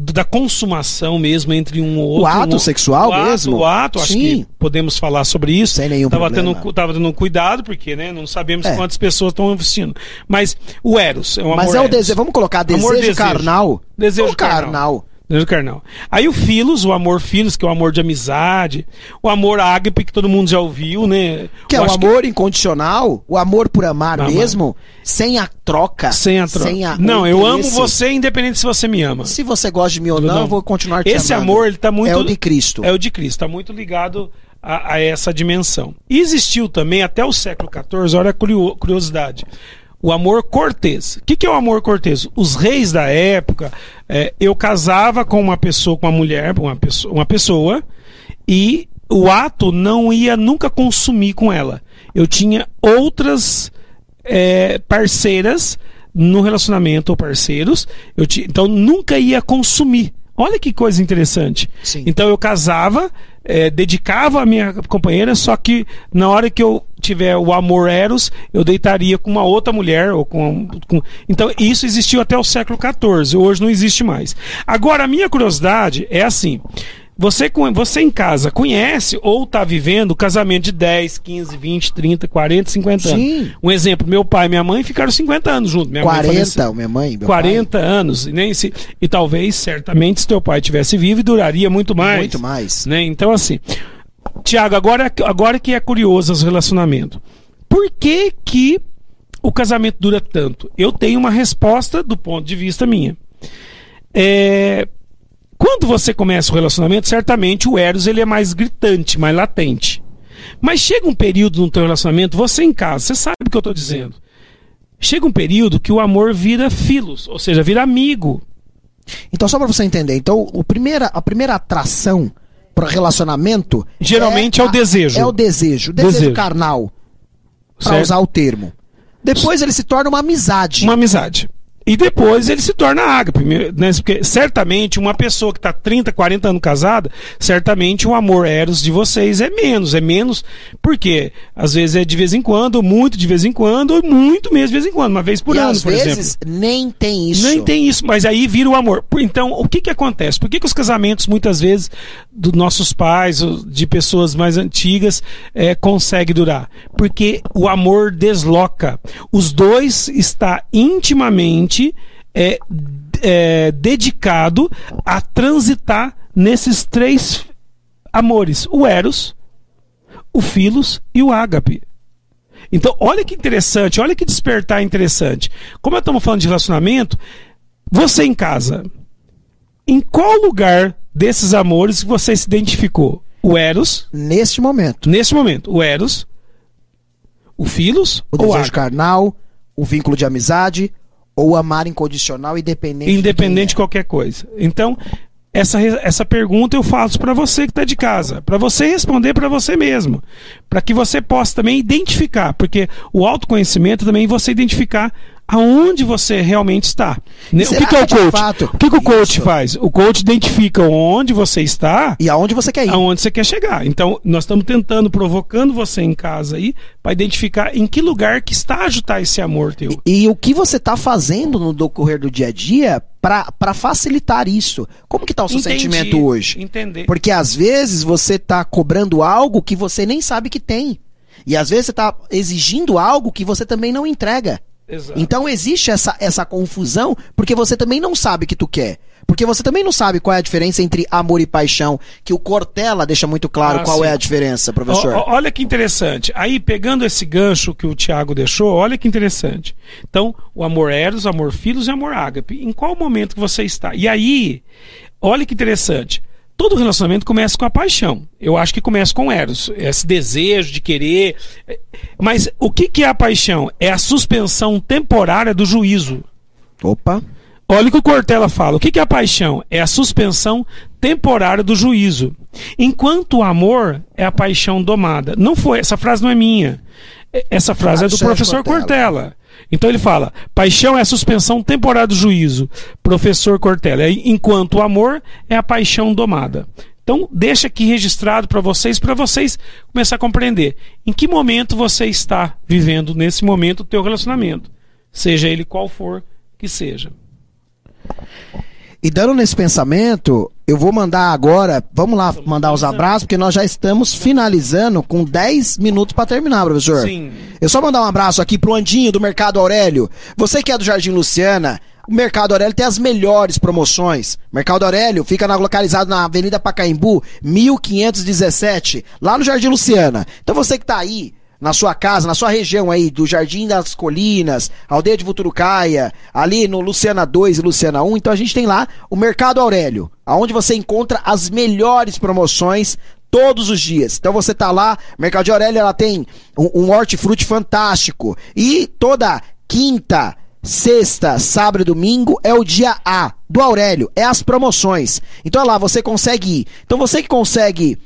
[0.00, 2.22] da consumação mesmo entre um ou outro.
[2.22, 3.56] O ato um, sexual o mesmo?
[3.56, 4.20] o ato, acho Sim.
[4.20, 5.74] que podemos falar sobre isso.
[5.74, 6.54] Sem nenhum tava problema.
[6.54, 8.76] Tendo, tava tendo cuidado, porque né, não sabemos é.
[8.76, 9.96] quantas pessoas estão investindo.
[10.28, 13.16] Mas o Eros é um Mas é o desejo, vamos colocar desejo, desejo.
[13.16, 13.82] carnal.
[13.96, 14.62] Desejo carnal.
[14.62, 15.07] carnal.
[15.28, 15.84] Deus carnal.
[16.10, 18.86] Aí o Filos, o amor Filos, que é o amor de amizade,
[19.22, 21.50] o amor ágape, que todo mundo já ouviu, né?
[21.68, 22.28] Que é o amor que...
[22.28, 24.32] incondicional, o amor por amar amar.
[24.32, 24.74] mesmo,
[25.04, 26.12] sem a troca.
[26.12, 26.68] Sem a troca.
[26.68, 26.96] Sem a...
[26.96, 29.26] Não, eu amo você independente se você me ama.
[29.26, 30.40] Se você gosta de mim ou não, não.
[30.42, 31.52] eu vou continuar te Esse amando.
[31.52, 32.10] amor, ele tá muito...
[32.10, 32.82] É o de Cristo.
[32.82, 34.30] É o de Cristo, tá muito ligado
[34.62, 35.94] a, a essa dimensão.
[36.08, 39.44] E existiu também, até o século XIV, olha a curiosidade,
[40.00, 41.16] o amor cortês.
[41.16, 42.26] O que, que, é o amor cortês?
[42.36, 43.72] Os reis da época,
[44.08, 47.82] é, eu casava com uma pessoa, com uma mulher, uma pessoa, uma pessoa,
[48.46, 51.82] e o ato não ia nunca consumir com ela.
[52.14, 53.72] Eu tinha outras
[54.24, 55.78] é, parceiras
[56.14, 57.86] no relacionamento ou parceiros,
[58.16, 60.12] eu tinha, então nunca ia consumir.
[60.36, 61.68] Olha que coisa interessante.
[61.82, 62.04] Sim.
[62.06, 63.10] Então eu casava,
[63.44, 68.30] é, dedicava a minha companheira, só que na hora que eu tiver o amor eros,
[68.52, 71.02] eu deitaria com uma outra mulher ou com, com...
[71.28, 73.36] então isso existiu até o século XIV.
[73.36, 74.34] Hoje não existe mais.
[74.66, 76.60] Agora a minha curiosidade é assim.
[77.20, 82.70] Você, você em casa conhece ou está vivendo casamento de 10, 15, 20, 30, 40,
[82.70, 83.20] 50 anos.
[83.20, 83.50] Sim.
[83.60, 85.90] Um exemplo, meu pai e minha mãe ficaram 50 anos juntos.
[85.90, 86.32] Minha 40,
[86.66, 87.16] mãe minha mãe.
[87.16, 87.82] Meu 40 pai.
[87.84, 88.28] anos.
[88.28, 88.72] E, nem se,
[89.02, 92.20] e talvez, certamente, se teu pai tivesse vivo, duraria muito mais.
[92.20, 92.86] Muito mais.
[92.86, 93.02] Né?
[93.02, 93.58] Então, assim.
[94.42, 97.20] Tiago, agora, agora que é curioso os relacionamentos.
[97.68, 98.80] Por que, que
[99.42, 100.70] o casamento dura tanto?
[100.76, 103.16] Eu tenho uma resposta do ponto de vista minha.
[104.12, 104.88] É,
[105.56, 110.02] quando você começa o relacionamento, certamente o Eros ele é mais gritante, mais latente.
[110.60, 113.60] Mas chega um período no teu relacionamento, você em casa, você sabe o que eu
[113.60, 114.14] estou dizendo.
[115.00, 118.42] Chega um período que o amor vira filos, ou seja, vira amigo.
[119.32, 122.30] Então, só pra você entender, então, o primeira, a primeira atração
[122.80, 123.86] para relacionamento.
[124.00, 125.18] Geralmente é, é o a- desejo.
[125.20, 125.92] É o desejo.
[125.92, 126.32] Desejo, Desejo.
[126.34, 126.92] carnal.
[127.78, 128.02] Pra Certo.
[128.04, 128.72] usar o termo.
[129.22, 130.84] Depois ele se torna uma amizade.
[130.84, 131.48] uma amizade.
[131.88, 133.92] E depois ele se torna ágape, né?
[133.94, 137.10] Porque certamente uma pessoa que está 30, 40 anos casada,
[137.40, 140.44] certamente o amor eros de vocês é menos, é menos,
[140.82, 144.52] porque às vezes é de vez em quando, muito de vez em quando, ou muito
[144.52, 146.36] mesmo de vez em quando, uma vez por e ano, às por vezes exemplo.
[146.46, 147.46] nem tem isso.
[147.46, 149.02] Nem tem isso, mas aí vira o amor.
[149.18, 150.38] Então, o que que acontece?
[150.38, 151.90] Por que, que os casamentos, muitas vezes,
[152.30, 155.22] dos nossos pais, de pessoas mais antigas,
[155.54, 156.68] é, conseguem durar?
[156.98, 159.00] Porque o amor desloca.
[159.32, 161.77] Os dois está intimamente
[162.34, 162.58] é,
[163.22, 164.70] é, dedicado
[165.04, 167.44] a transitar nesses três
[168.12, 169.34] amores: o Eros,
[170.32, 171.82] o Filos e o Ágape.
[172.70, 175.50] Então, olha que interessante, olha que despertar interessante.
[175.80, 177.16] Como estamos falando de relacionamento,
[177.90, 178.84] você em casa,
[179.86, 183.22] em qual lugar desses amores você se identificou?
[183.42, 185.08] O Eros, Neste momento.
[185.08, 186.26] nesse momento, o Eros,
[187.56, 188.70] o Filos O desejo Ágape?
[188.72, 189.34] carnal,
[189.74, 190.92] o vínculo de amizade,
[191.38, 193.12] ou amar incondicional, independente.
[193.12, 193.76] de Independente de é.
[193.76, 194.44] qualquer coisa.
[194.58, 194.98] Então,
[195.52, 199.48] essa, essa pergunta eu faço para você que está de casa, para você responder para
[199.48, 200.20] você mesmo,
[200.68, 205.12] para que você possa também identificar, porque o autoconhecimento também é você identificar
[205.48, 207.16] aonde você realmente está.
[207.52, 207.62] Né?
[207.62, 208.30] O será que, que é o coach?
[208.30, 209.74] fato, o que, que o coach isso- faz?
[209.76, 212.90] O coach identifica onde você está E aonde você quer ir.
[212.90, 213.86] aonde você quer chegar.
[213.86, 218.52] Então, nós estamos tentando, provocando você em casa aí, para identificar em que lugar que
[218.52, 219.98] está a ajudar esse amor teu.
[220.04, 224.86] E o que você tá fazendo no decorrer do dia a dia pra facilitar isso?
[225.08, 225.80] Como que tá o seu Entendi.
[225.82, 226.60] sentimento hoje?
[226.60, 227.04] Entender.
[227.06, 230.98] Porque às vezes você tá cobrando algo que você nem sabe que tem.
[231.46, 234.60] E às vezes você tá exigindo algo que você também não entrega.
[234.88, 235.18] Exato.
[235.20, 238.98] Então existe essa, essa confusão porque você também não sabe o que tu quer.
[239.26, 242.38] Porque você também não sabe qual é a diferença entre amor e paixão, que o
[242.38, 244.06] Cortella deixa muito claro Ah, qual sim.
[244.06, 245.12] é a diferença, professor.
[245.12, 246.32] Ó, olha que interessante.
[246.34, 249.76] Aí, pegando esse gancho que o Tiago deixou, olha que interessante.
[250.08, 252.64] Então, o amor eros, o amor filhos e o amor ágape.
[252.64, 253.94] Em qual momento que você está?
[253.94, 254.62] E aí,
[255.20, 256.22] olha que interessante.
[256.58, 258.24] Todo relacionamento começa com a paixão.
[258.40, 261.36] Eu acho que começa com eros, esse desejo de querer.
[262.20, 263.70] Mas o que, que é a paixão?
[263.78, 266.24] É a suspensão temporária do juízo.
[266.82, 267.22] Opa.
[267.68, 268.76] Olha o que o Cortella fala.
[268.76, 269.62] O que que é a paixão?
[269.70, 270.66] É a suspensão
[271.00, 272.34] temporária do juízo.
[272.76, 275.34] Enquanto o amor é a paixão domada.
[275.38, 276.82] Não foi, essa frase não é minha.
[277.50, 278.80] Essa frase Ah, é do professor Cortella.
[278.80, 279.37] Cortella.
[279.70, 282.68] Então ele fala: paixão é a suspensão temporária do juízo.
[283.02, 284.08] Professor Cortella.
[284.08, 286.66] Enquanto o amor é a paixão domada.
[287.08, 289.58] Então, deixa aqui registrado para vocês, para vocês
[289.90, 294.70] começar a compreender em que momento você está vivendo nesse momento o teu relacionamento,
[295.10, 296.22] seja ele qual for
[296.58, 297.10] que seja.
[299.00, 303.54] E dando nesse pensamento, eu vou mandar agora, vamos lá mandar os abraços, porque nós
[303.54, 307.02] já estamos finalizando com 10 minutos para terminar, professor.
[307.06, 307.30] Sim.
[307.60, 310.10] Eu só mandar um abraço aqui pro Andinho do Mercado Aurélio.
[310.36, 314.36] Você que é do Jardim Luciana, o Mercado Aurélio tem as melhores promoções.
[314.52, 320.26] Mercado Aurélio fica na- localizado na Avenida Pacaembu, 1517, lá no Jardim Luciana.
[320.42, 323.94] Então você que tá aí, na sua casa, na sua região aí, do Jardim das
[323.94, 328.66] Colinas, Aldeia de Vuturucaia, ali no Luciana 2 e Luciana 1, então a gente tem
[328.66, 332.96] lá o Mercado Aurélio, aonde você encontra as melhores promoções
[333.30, 334.16] todos os dias.
[334.18, 338.36] Então você tá lá, Mercado de Aurélio, ela tem um, um hortifruti fantástico.
[338.54, 344.42] E toda quinta, sexta, sábado e domingo é o dia A do Aurélio, é as
[344.42, 345.20] promoções.
[345.44, 346.66] Então lá, você consegue ir.
[346.84, 347.98] Então você que consegue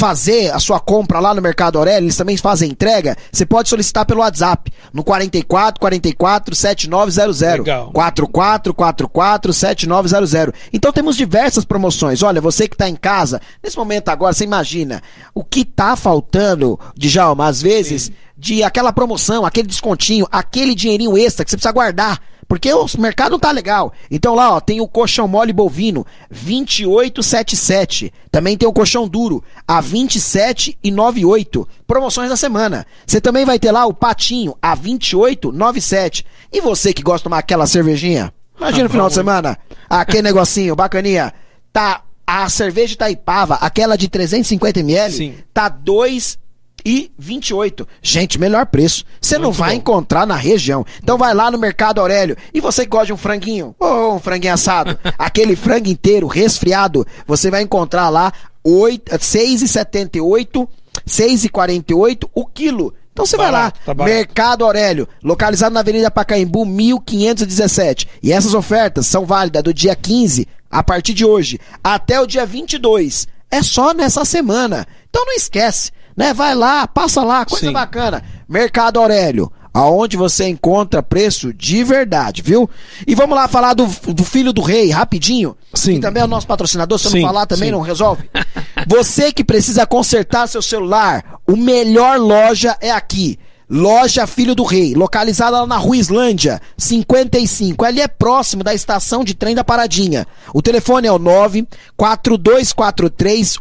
[0.00, 4.06] fazer a sua compra lá no Mercado Aurélio, eles também fazem entrega, você pode solicitar
[4.06, 7.58] pelo WhatsApp, no 44 44 7900.
[7.58, 7.90] Legal.
[7.92, 10.58] 4444 7900.
[10.72, 12.22] Então temos diversas promoções.
[12.22, 15.02] Olha, você que tá em casa, nesse momento agora, você imagina
[15.34, 21.44] o que tá faltando, Djalma, às vezes, de aquela promoção, aquele descontinho, aquele dinheirinho extra
[21.44, 22.18] que você precisa guardar.
[22.50, 23.92] Porque o mercado não tá legal.
[24.10, 28.12] Então lá, ó, tem o colchão mole bovino, 2877.
[28.28, 31.64] Também tem o colchão duro, a 27,98.
[31.86, 32.84] Promoções da semana.
[33.06, 36.24] Você também vai ter lá o patinho, a 28,97.
[36.52, 38.34] E você que gosta de tomar aquela cervejinha?
[38.58, 39.56] Imagina no final de semana,
[39.88, 41.32] aquele negocinho, bacaninha.
[41.72, 45.36] Tá, a cerveja Itaipava, aquela de 350ml, Sim.
[45.54, 46.36] tá 2
[46.84, 47.86] e 28.
[48.02, 49.04] Gente, melhor preço.
[49.20, 49.76] Você não vai bom.
[49.76, 50.84] encontrar na região.
[51.02, 52.36] Então vai lá no Mercado Aurélio.
[52.52, 57.06] E você que gosta de um franguinho, ou um franguinho assado, aquele frango inteiro, resfriado,
[57.26, 58.32] você vai encontrar lá
[58.64, 60.68] 8, 6,78,
[61.06, 62.94] 6,48 o quilo.
[63.12, 63.94] Então você vai lá, tá.
[63.94, 68.08] Mercado Aurélio, localizado na Avenida Pacaembu, 1517.
[68.22, 72.46] E essas ofertas são válidas do dia 15, a partir de hoje, até o dia
[72.46, 73.26] 22.
[73.50, 74.86] É só nessa semana.
[75.08, 76.34] Então não esquece, né?
[76.34, 77.72] Vai lá, passa lá, coisa Sim.
[77.72, 78.22] bacana.
[78.48, 82.68] Mercado Aurélio, aonde você encontra preço de verdade, viu?
[83.06, 85.56] E vamos lá falar do, do Filho do Rei, rapidinho.
[85.74, 85.94] Sim.
[85.94, 87.72] Que também é o nosso patrocinador, se eu não falar também sim.
[87.72, 88.28] não resolve.
[88.86, 93.38] Você que precisa consertar seu celular, o melhor loja é aqui.
[93.72, 97.84] Loja Filho do Rei, localizada lá na Rua Islândia, 55.
[97.84, 100.26] Ali é próximo da estação de trem da Paradinha.
[100.52, 103.58] O telefone é o 94243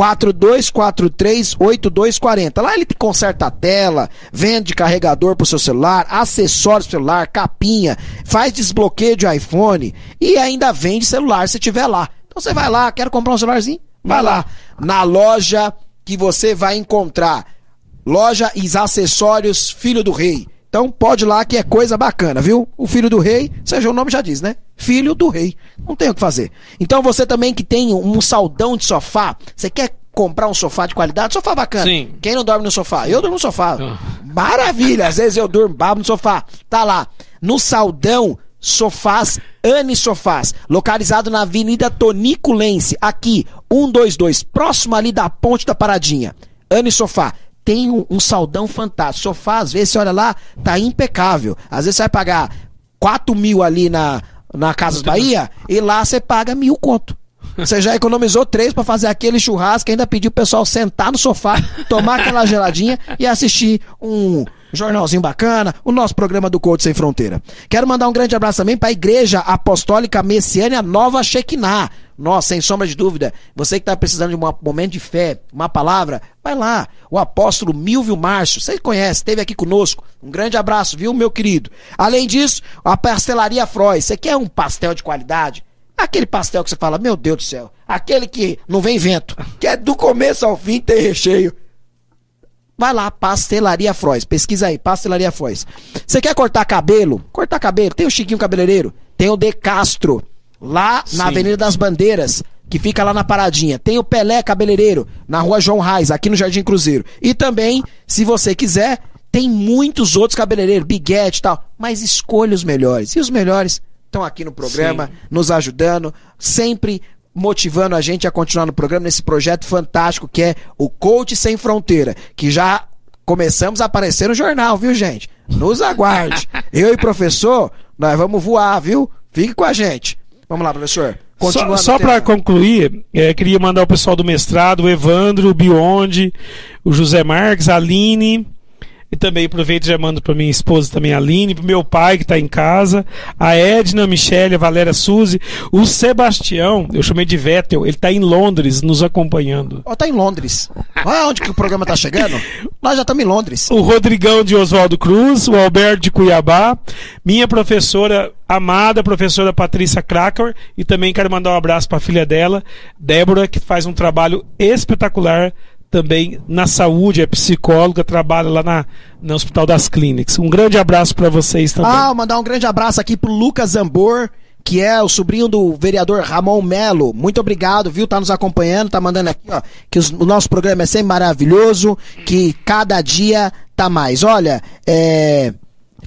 [0.00, 0.40] 8240.
[0.70, 2.62] 94243 8240.
[2.62, 8.52] Lá ele conserta a tela, vende carregador pro seu celular, acessórios pro celular, capinha, faz
[8.52, 12.08] desbloqueio de iPhone e ainda vende celular se tiver lá.
[12.26, 13.80] Então você vai lá, quer comprar um celularzinho?
[14.02, 14.44] Vai lá.
[14.80, 15.72] Na loja
[16.04, 17.46] que você vai encontrar.
[18.06, 20.46] Loja e acessórios Filho do Rei.
[20.70, 22.66] Então pode ir lá que é coisa bacana, viu?
[22.78, 24.54] O Filho do Rei, seja o nome já diz, né?
[24.76, 25.56] Filho do Rei.
[25.86, 26.50] Não tem o que fazer.
[26.78, 30.94] Então você também que tem um saldão de sofá, você quer comprar um sofá de
[30.94, 31.34] qualidade?
[31.34, 31.84] Sofá bacana.
[31.84, 32.14] Sim.
[32.22, 33.08] Quem não dorme no sofá?
[33.08, 33.76] Eu durmo no sofá.
[33.80, 33.98] Ah.
[34.24, 35.08] Maravilha!
[35.08, 36.44] Às vezes eu durmo babo no sofá.
[36.68, 37.08] Tá lá.
[37.42, 45.28] No saldão Sofás Anne Sofás, localizado na Avenida Tonico Lense, aqui, 122, próximo ali da
[45.28, 46.34] Ponte da Paradinha.
[46.70, 47.34] Anne Sofá.
[47.70, 49.28] Tem um, um saldão fantástico.
[49.28, 51.56] Sofá, às vezes, você olha lá, tá impecável.
[51.70, 52.50] Às vezes você vai pagar
[52.98, 54.20] 4 mil ali na,
[54.52, 57.16] na Casas Bahia e lá você paga mil conto.
[57.56, 61.62] Você já economizou três pra fazer aquele churrasco, ainda pediu o pessoal sentar no sofá,
[61.88, 67.40] tomar aquela geladinha e assistir um jornalzinho bacana, o nosso programa do Coach Sem Fronteira.
[67.68, 71.88] Quero mandar um grande abraço também pra Igreja Apostólica Messiânia Nova Shekinah.
[72.20, 75.70] Nossa, sem sombra de dúvida, você que tá precisando de um momento de fé, uma
[75.70, 76.86] palavra, vai lá.
[77.10, 80.04] O apóstolo Milvio Márcio, você conhece, esteve aqui conosco.
[80.22, 81.70] Um grande abraço, viu, meu querido?
[81.96, 84.02] Além disso, a pastelaria Freud.
[84.02, 85.64] Você quer um pastel de qualidade?
[85.96, 89.66] Aquele pastel que você fala, meu Deus do céu, aquele que não vem vento, que
[89.66, 91.56] é do começo ao fim tem recheio.
[92.76, 94.26] Vai lá, Pastelaria Frois.
[94.26, 95.66] Pesquisa aí, Pastelaria Frois.
[96.06, 97.24] Você quer cortar cabelo?
[97.32, 97.94] Cortar cabelo.
[97.94, 98.92] Tem o Chiquinho Cabeleireiro.
[99.16, 100.22] Tem o De Castro.
[100.60, 101.28] Lá na Sim.
[101.28, 102.42] Avenida das Bandeiras.
[102.68, 103.78] Que fica lá na Paradinha.
[103.78, 105.06] Tem o Pelé Cabeleireiro.
[105.26, 107.04] Na rua João Reis, aqui no Jardim Cruzeiro.
[107.20, 109.00] E também, se você quiser,
[109.32, 110.86] tem muitos outros cabeleireiros.
[110.86, 111.64] Biguete e tal.
[111.76, 113.16] Mas escolha os melhores.
[113.16, 115.12] E os melhores estão aqui no programa, Sim.
[115.30, 116.14] nos ajudando.
[116.38, 117.02] Sempre
[117.34, 121.56] motivando a gente a continuar no programa nesse projeto fantástico que é o Coach Sem
[121.56, 122.84] Fronteira, que já
[123.24, 125.28] começamos a aparecer no jornal, viu, gente?
[125.48, 126.48] Nos aguarde.
[126.72, 129.10] Eu e professor, nós vamos voar, viu?
[129.30, 130.18] Fique com a gente.
[130.50, 131.16] Vamos lá, professor.
[131.38, 135.54] Só, Continuando só para concluir, é, queria mandar o pessoal do mestrado, o Evandro, o
[135.54, 136.34] Bionde,
[136.84, 138.44] o José Marques, a Aline.
[139.12, 142.16] E também aproveito e já mando para minha esposa também, a Aline, pro meu pai
[142.16, 143.04] que está em casa,
[143.38, 145.40] a Edna, a Michele, a Valéria Suzy,
[145.72, 149.82] o Sebastião, eu chamei de Vettel, ele está em Londres nos acompanhando.
[149.84, 150.70] Ó, tá em Londres.
[151.04, 152.40] Olha onde que o programa tá chegando.
[152.80, 153.68] Nós já estamos em Londres.
[153.70, 156.78] O Rodrigão de Oswaldo Cruz, o Alberto de Cuiabá,
[157.24, 162.26] minha professora amada, professora Patrícia Krakow, e também quero mandar um abraço para a filha
[162.26, 162.62] dela,
[162.98, 165.52] Débora, que faz um trabalho espetacular
[165.90, 168.86] também na saúde, é psicóloga, trabalha lá na,
[169.20, 170.38] no Hospital das Clínicas.
[170.38, 171.90] Um grande abraço para vocês também.
[171.90, 174.30] Ah, mandar um grande abraço aqui pro Lucas Zambor,
[174.62, 177.12] que é o sobrinho do vereador Ramon Melo.
[177.12, 178.06] Muito obrigado, viu?
[178.06, 179.60] Tá nos acompanhando, tá mandando aqui, ó,
[179.90, 184.22] que os- o nosso programa é sempre maravilhoso, que cada dia tá mais.
[184.22, 185.52] Olha, é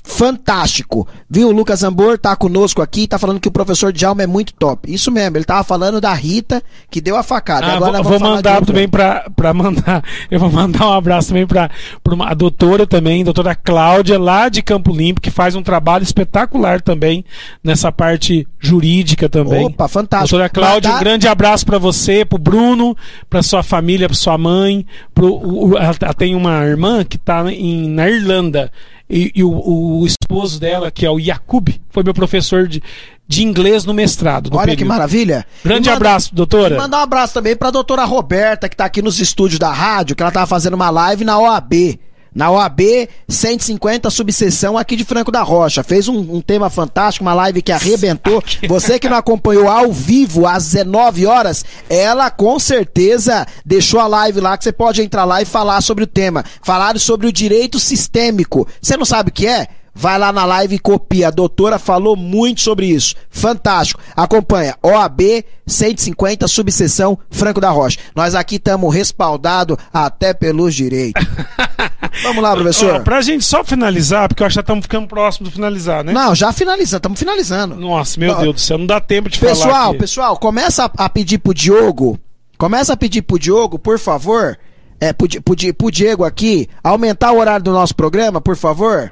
[0.03, 1.07] fantástico.
[1.29, 1.47] Viu?
[1.49, 4.91] O Lucas Zambor tá conosco aqui, tá falando que o professor Djalma é muito top.
[4.93, 7.65] Isso mesmo, ele tava falando da Rita, que deu a facada.
[7.65, 10.03] Ah, Agora vou, vou mandar também pra, pra mandar.
[10.29, 11.69] Eu vou mandar um abraço também pra,
[12.03, 16.03] pra uma, a doutora também, doutora Cláudia, lá de Campo Limpo, que faz um trabalho
[16.03, 17.25] espetacular também
[17.63, 19.65] nessa parte jurídica também.
[19.65, 20.29] Opa, fantástico.
[20.37, 22.95] Doutora Cláudia, Mandar- um grande abraço pra você, pro Bruno,
[23.29, 24.85] pra sua família, pra sua mãe.
[25.13, 28.71] Pro, o- o- ela, ela tem uma irmã que tá em, na Irlanda.
[29.09, 29.51] E, e o,
[29.99, 32.81] o esposo dela, que é o Yakub, foi meu professor de,
[33.27, 34.49] de inglês no mestrado.
[34.49, 34.87] no Olha que período.
[34.89, 35.45] maravilha.
[35.63, 36.77] Grande manda- abraço, doutora.
[36.77, 40.23] Mandar um abraço também pra doutora Roberta, que tá aqui nos estúdios da rádio, que
[40.23, 41.99] ela tava fazendo uma live na OAB.
[42.33, 45.83] Na OAB 150 subseção aqui de Franco da Rocha.
[45.83, 48.43] Fez um, um tema fantástico, uma live que arrebentou.
[48.67, 54.39] Você que não acompanhou ao vivo às 19 horas, ela com certeza deixou a live
[54.39, 56.43] lá que você pode entrar lá e falar sobre o tema.
[56.61, 58.67] Falaram sobre o direito sistêmico.
[58.81, 59.67] Você não sabe o que é?
[59.93, 61.27] Vai lá na live e copia.
[61.27, 63.15] A doutora falou muito sobre isso.
[63.29, 64.01] Fantástico.
[64.15, 64.75] Acompanha.
[64.81, 67.99] OAB 150, subseção Franco da Rocha.
[68.15, 71.23] Nós aqui estamos respaldados até pelos direitos.
[72.21, 72.95] Vamos lá, professor.
[72.95, 76.03] Ó, pra gente só finalizar, porque eu acho que já estamos ficando próximo de finalizar,
[76.03, 76.13] né?
[76.13, 77.75] Não, já finalizando, estamos finalizando.
[77.75, 78.35] Nossa, meu.
[78.35, 79.51] Deus do céu, não dá tempo de falar.
[79.51, 82.19] Pessoal, pessoal, começa a, a pedir pro Diogo.
[82.57, 84.57] Começa a pedir pro Diogo, por favor.
[84.99, 89.11] É, pro, pro, pro Diego aqui, aumentar o horário do nosso programa, por favor.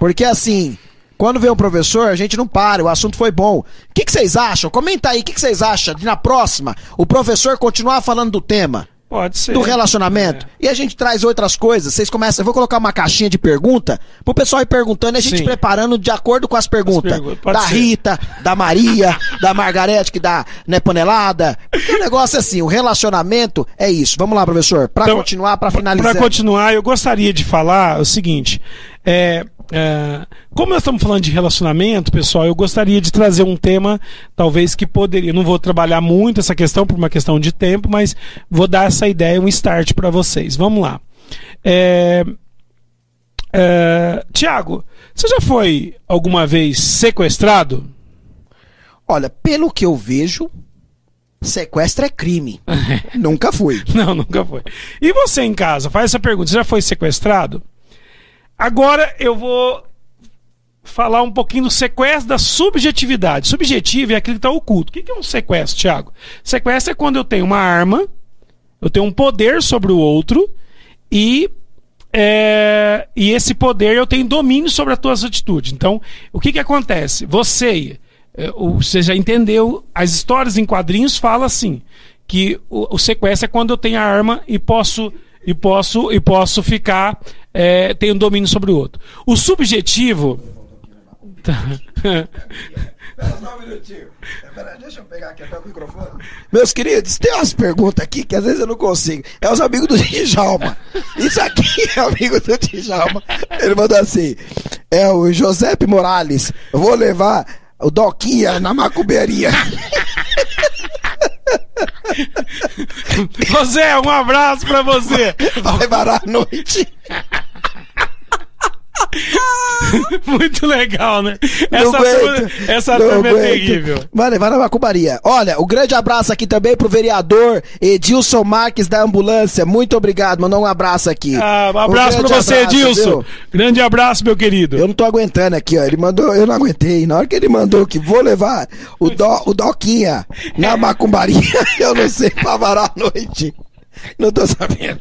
[0.00, 0.76] Porque assim,
[1.18, 3.58] quando vem um professor, a gente não para, o assunto foi bom.
[3.58, 4.70] O que, que vocês acham?
[4.70, 8.40] Comenta aí, o que, que vocês acham de na próxima o professor continuar falando do
[8.40, 8.88] tema?
[9.10, 9.52] Pode ser.
[9.54, 10.46] do relacionamento.
[10.46, 10.66] É.
[10.66, 11.92] E a gente traz outras coisas.
[11.92, 12.42] Vocês começam.
[12.42, 15.44] Eu vou colocar uma caixinha de pergunta pro pessoal ir perguntando e a gente Sim.
[15.44, 17.10] preparando de acordo com as perguntas.
[17.10, 17.74] perguntas, pode Da ser.
[17.74, 21.58] Rita, da Maria, da Margarete, que dá né, panelada.
[21.72, 24.14] Porque o negócio é assim: o relacionamento é isso.
[24.16, 24.88] Vamos lá, professor.
[24.88, 26.12] Pra Então, continuar, pra finalizar.
[26.12, 28.60] Para continuar, eu gostaria de falar o seguinte:
[29.04, 34.00] é, é, como nós estamos falando de relacionamento, pessoal, eu gostaria de trazer um tema,
[34.34, 35.32] talvez que poderia.
[35.32, 38.16] Não vou trabalhar muito essa questão por uma questão de tempo, mas
[38.50, 40.56] vou dar essa ideia, um start para vocês.
[40.56, 41.00] Vamos lá.
[41.64, 42.24] É,
[43.52, 47.88] é, Tiago, você já foi alguma vez sequestrado?
[49.06, 50.50] Olha, pelo que eu vejo,
[51.40, 52.60] sequestro é crime.
[53.14, 53.82] Nunca fui.
[53.94, 54.62] Não, nunca foi.
[55.00, 55.90] E você em casa?
[55.90, 56.48] Faz essa pergunta.
[56.48, 57.62] Você já foi sequestrado?
[58.60, 59.82] Agora eu vou
[60.84, 63.48] falar um pouquinho do sequestro da subjetividade.
[63.48, 64.90] Subjetivo é aquilo que está oculto.
[64.90, 66.12] O que é um sequestro, Thiago?
[66.44, 68.06] Sequestro é quando eu tenho uma arma,
[68.78, 70.46] eu tenho um poder sobre o outro
[71.10, 71.50] e
[72.12, 75.72] é, e esse poder eu tenho domínio sobre as tuas atitudes.
[75.72, 75.98] Então,
[76.30, 77.24] o que que acontece?
[77.24, 77.98] Você,
[78.34, 81.80] é, você já entendeu, as histórias em quadrinhos falam assim,
[82.28, 85.10] que o, o sequestro é quando eu tenho a arma e posso
[85.46, 87.18] e posso e posso ficar
[87.52, 89.00] é, tenho domínio sobre o outro.
[89.26, 90.40] O subjetivo
[91.42, 91.54] Tá.
[92.04, 92.26] Um.
[96.52, 99.22] Meus queridos, tem umas perguntas aqui que às vezes eu não consigo.
[99.40, 100.76] É os amigos do Djalma.
[101.16, 103.22] Isso aqui é amigo do Djalma.
[103.60, 104.36] Ele mandou assim:
[104.90, 106.52] é o Josepe Morales.
[106.72, 107.46] Vou levar
[107.78, 109.50] o Doquinha na macumberia.
[113.46, 115.34] José, um abraço pra você.
[115.62, 116.86] Vai varar a noite.
[120.26, 121.36] Muito legal, né?
[121.70, 124.04] Essa turma, essa turma é terrível.
[124.12, 125.20] Vai levar na macumbaria.
[125.24, 129.64] Olha, o grande abraço aqui também pro vereador Edilson Marques da ambulância.
[129.66, 130.40] Muito obrigado.
[130.40, 131.36] Mandou um abraço aqui.
[131.36, 133.10] Ah, um abraço grande pra você, abraço, Edilson.
[133.10, 133.24] viu?
[133.52, 134.76] Grande abraço, meu querido.
[134.76, 135.84] Eu não tô aguentando aqui, ó.
[135.84, 137.06] Ele mandou, eu não aguentei.
[137.06, 140.26] Na hora que ele mandou que vou levar o, do, o Doquinha
[140.56, 141.40] na macumbaria,
[141.78, 143.54] eu não sei pra varar a noite.
[144.18, 145.00] Não tô sabendo.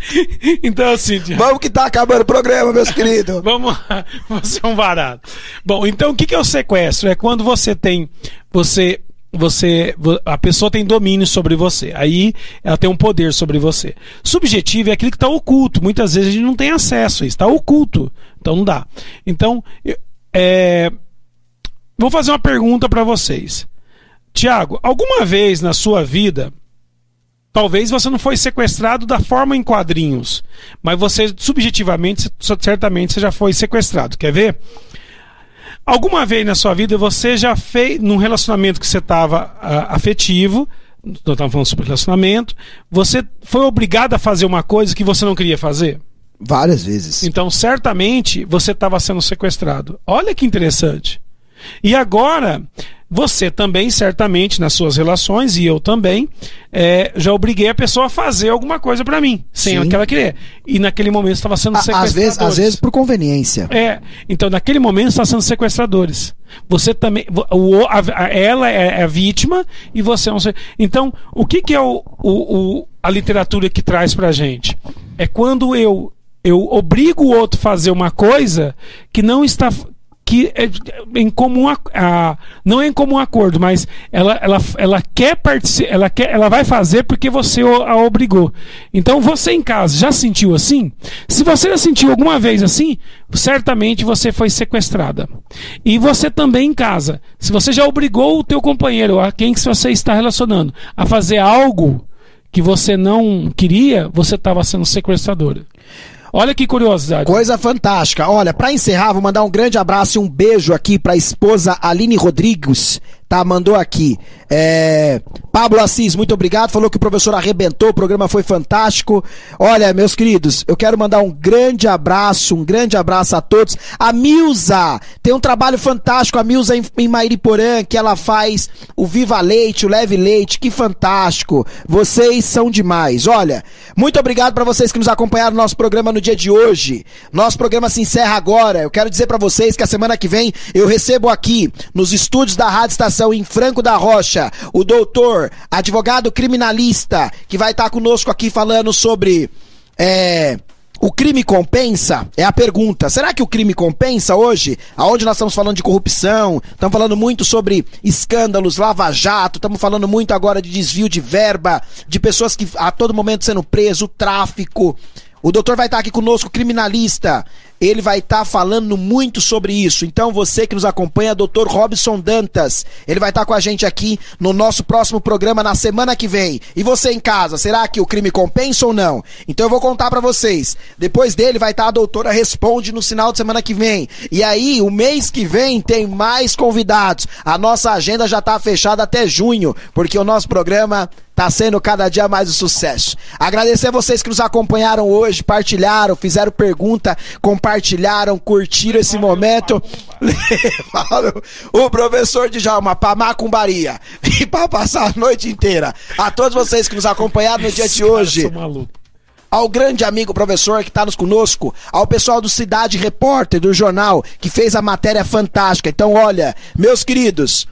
[0.62, 3.42] Então, assim, Vamos que tá acabando o programa, meus queridos.
[3.42, 4.04] vamos lá.
[4.28, 5.28] Você é um barato.
[5.64, 7.08] Bom, então o que que é o sequestro?
[7.08, 8.08] É quando você tem.
[8.52, 9.00] Você.
[9.30, 12.32] Você, vo- a pessoa tem domínio sobre você, aí
[12.64, 13.94] ela tem um poder sobre você.
[14.24, 15.82] Subjetivo é aquilo que está oculto.
[15.82, 18.86] Muitas vezes a gente não tem acesso a isso, está oculto, então não dá.
[19.26, 19.62] Então,
[20.32, 20.90] é,
[21.98, 23.66] vou fazer uma pergunta para vocês.
[24.32, 26.50] Tiago, alguma vez na sua vida
[27.58, 30.44] Talvez você não foi sequestrado da forma em quadrinhos,
[30.80, 32.30] mas você subjetivamente,
[32.60, 34.16] certamente você já foi sequestrado.
[34.16, 34.58] Quer ver?
[35.84, 39.56] Alguma vez na sua vida você já fez, num relacionamento que você estava
[39.88, 40.68] afetivo,
[41.02, 42.54] nós estamos falando sobre relacionamento,
[42.88, 46.00] você foi obrigado a fazer uma coisa que você não queria fazer?
[46.38, 47.24] Várias vezes.
[47.24, 49.98] Então, certamente, você estava sendo sequestrado.
[50.06, 51.20] Olha que interessante.
[51.82, 52.62] E agora,
[53.10, 56.28] você também, certamente, nas suas relações, e eu também,
[56.70, 59.88] é, já obriguei a pessoa a fazer alguma coisa para mim, sem Sim.
[59.88, 60.34] que ela querer.
[60.66, 62.40] E naquele momento estava sendo A- Às vezes, sequestradores.
[62.52, 63.66] às vezes por conveniência.
[63.70, 66.34] É, então naquele momento está sendo sequestradores.
[66.68, 70.38] Você também, o, a- ela é a vítima e você é um.
[70.78, 74.76] Então, o que, que é o, o- o- a literatura que traz pra gente?
[75.16, 76.12] É quando eu
[76.44, 78.74] eu obrigo o outro a fazer uma coisa
[79.12, 79.70] que não está
[80.28, 80.68] que é
[81.18, 85.88] em comum a, a- não é em comum acordo, mas ela, ela, ela quer participar,
[85.90, 88.52] ela quer, ela vai fazer porque você a obrigou.
[88.92, 90.92] Então você em casa já sentiu assim?
[91.26, 92.98] Se você já sentiu alguma vez assim,
[93.32, 95.26] certamente você foi sequestrada.
[95.82, 99.60] E você também em casa, se você já obrigou o teu companheiro, a quem que
[99.60, 102.04] você está relacionando, a fazer algo
[102.52, 105.64] que você não queria, você estava sendo sequestradora.
[106.32, 107.24] Olha que curiosidade.
[107.24, 108.28] Coisa fantástica.
[108.28, 112.16] Olha, pra encerrar, vou mandar um grande abraço e um beijo aqui pra esposa Aline
[112.16, 114.16] Rodrigues, Tá, mandou aqui.
[114.48, 115.20] É,
[115.52, 116.70] Pablo Assis, muito obrigado.
[116.70, 119.22] Falou que o professor arrebentou, o programa foi fantástico.
[119.58, 123.76] Olha, meus queridos, eu quero mandar um grande abraço, um grande abraço a todos.
[123.98, 129.06] A Milza tem um trabalho fantástico, a Milza em, em Mairiporã, que ela faz o
[129.06, 131.66] Viva Leite, o Leve Leite, que fantástico.
[131.86, 133.26] Vocês são demais.
[133.26, 133.62] Olha,
[133.94, 137.04] muito obrigado para vocês que nos acompanharam no nosso programa no dia de hoje.
[137.30, 138.78] Nosso programa se encerra agora.
[138.78, 142.56] Eu quero dizer para vocês que a semana que vem eu recebo aqui nos estúdios
[142.56, 148.30] da Rádio Estação em Franco da Rocha o doutor, advogado criminalista, que vai estar conosco
[148.30, 149.50] aqui falando sobre
[149.98, 150.58] é,
[151.00, 152.28] o crime compensa?
[152.36, 153.08] É a pergunta.
[153.08, 154.78] Será que o crime compensa hoje?
[154.96, 160.32] Aonde nós estamos falando de corrupção, estamos falando muito sobre escândalos, lava-jato, estamos falando muito
[160.32, 164.96] agora de desvio de verba, de pessoas que a todo momento sendo preso, tráfico.
[165.40, 167.44] O doutor vai estar aqui conosco, criminalista.
[167.80, 170.04] Ele vai estar falando muito sobre isso.
[170.04, 174.18] Então, você que nos acompanha, doutor Robson Dantas, ele vai estar com a gente aqui
[174.38, 176.60] no nosso próximo programa na semana que vem.
[176.74, 179.22] E você em casa, será que o crime compensa ou não?
[179.46, 180.76] Então, eu vou contar para vocês.
[180.96, 184.08] Depois dele vai estar a doutora Responde no final de semana que vem.
[184.30, 187.26] E aí, o mês que vem tem mais convidados.
[187.44, 191.08] A nossa agenda já está fechada até junho, porque o nosso programa
[191.38, 193.16] tá sendo cada dia mais um sucesso.
[193.38, 199.80] Agradecer a vocês que nos acompanharam hoje, partilharam, fizeram pergunta, compartilharam, curtiram esse momento.
[200.20, 201.40] Levaram
[201.72, 204.00] o professor de Jalma pra macumbaria
[204.40, 205.94] e pra passar a noite inteira.
[206.18, 208.50] A todos vocês que nos acompanharam no dia de hoje
[209.48, 214.24] ao grande amigo professor que está nos conosco, ao pessoal do Cidade Repórter do jornal
[214.40, 215.88] que fez a matéria fantástica.
[215.88, 217.68] Então, olha, meus queridos,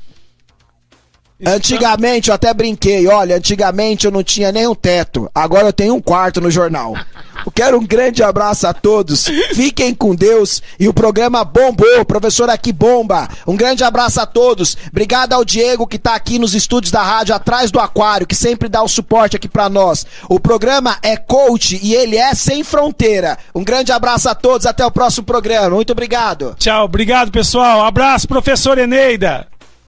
[1.45, 5.95] Antigamente eu até brinquei, olha, antigamente eu não tinha nem um teto, agora eu tenho
[5.95, 6.95] um quarto no jornal.
[7.45, 12.49] Eu quero um grande abraço a todos, fiquem com Deus e o programa bombou, professor
[12.49, 13.29] aqui bomba.
[13.47, 17.35] Um grande abraço a todos, obrigado ao Diego que tá aqui nos estúdios da rádio
[17.35, 20.07] atrás do aquário, que sempre dá o suporte aqui para nós.
[20.31, 23.39] O programa é coach e ele é sem fronteira.
[23.55, 26.57] Um grande abraço a todos, até o próximo programa, muito obrigado.
[26.59, 29.47] Tchau, obrigado pessoal, abraço professor Eneida.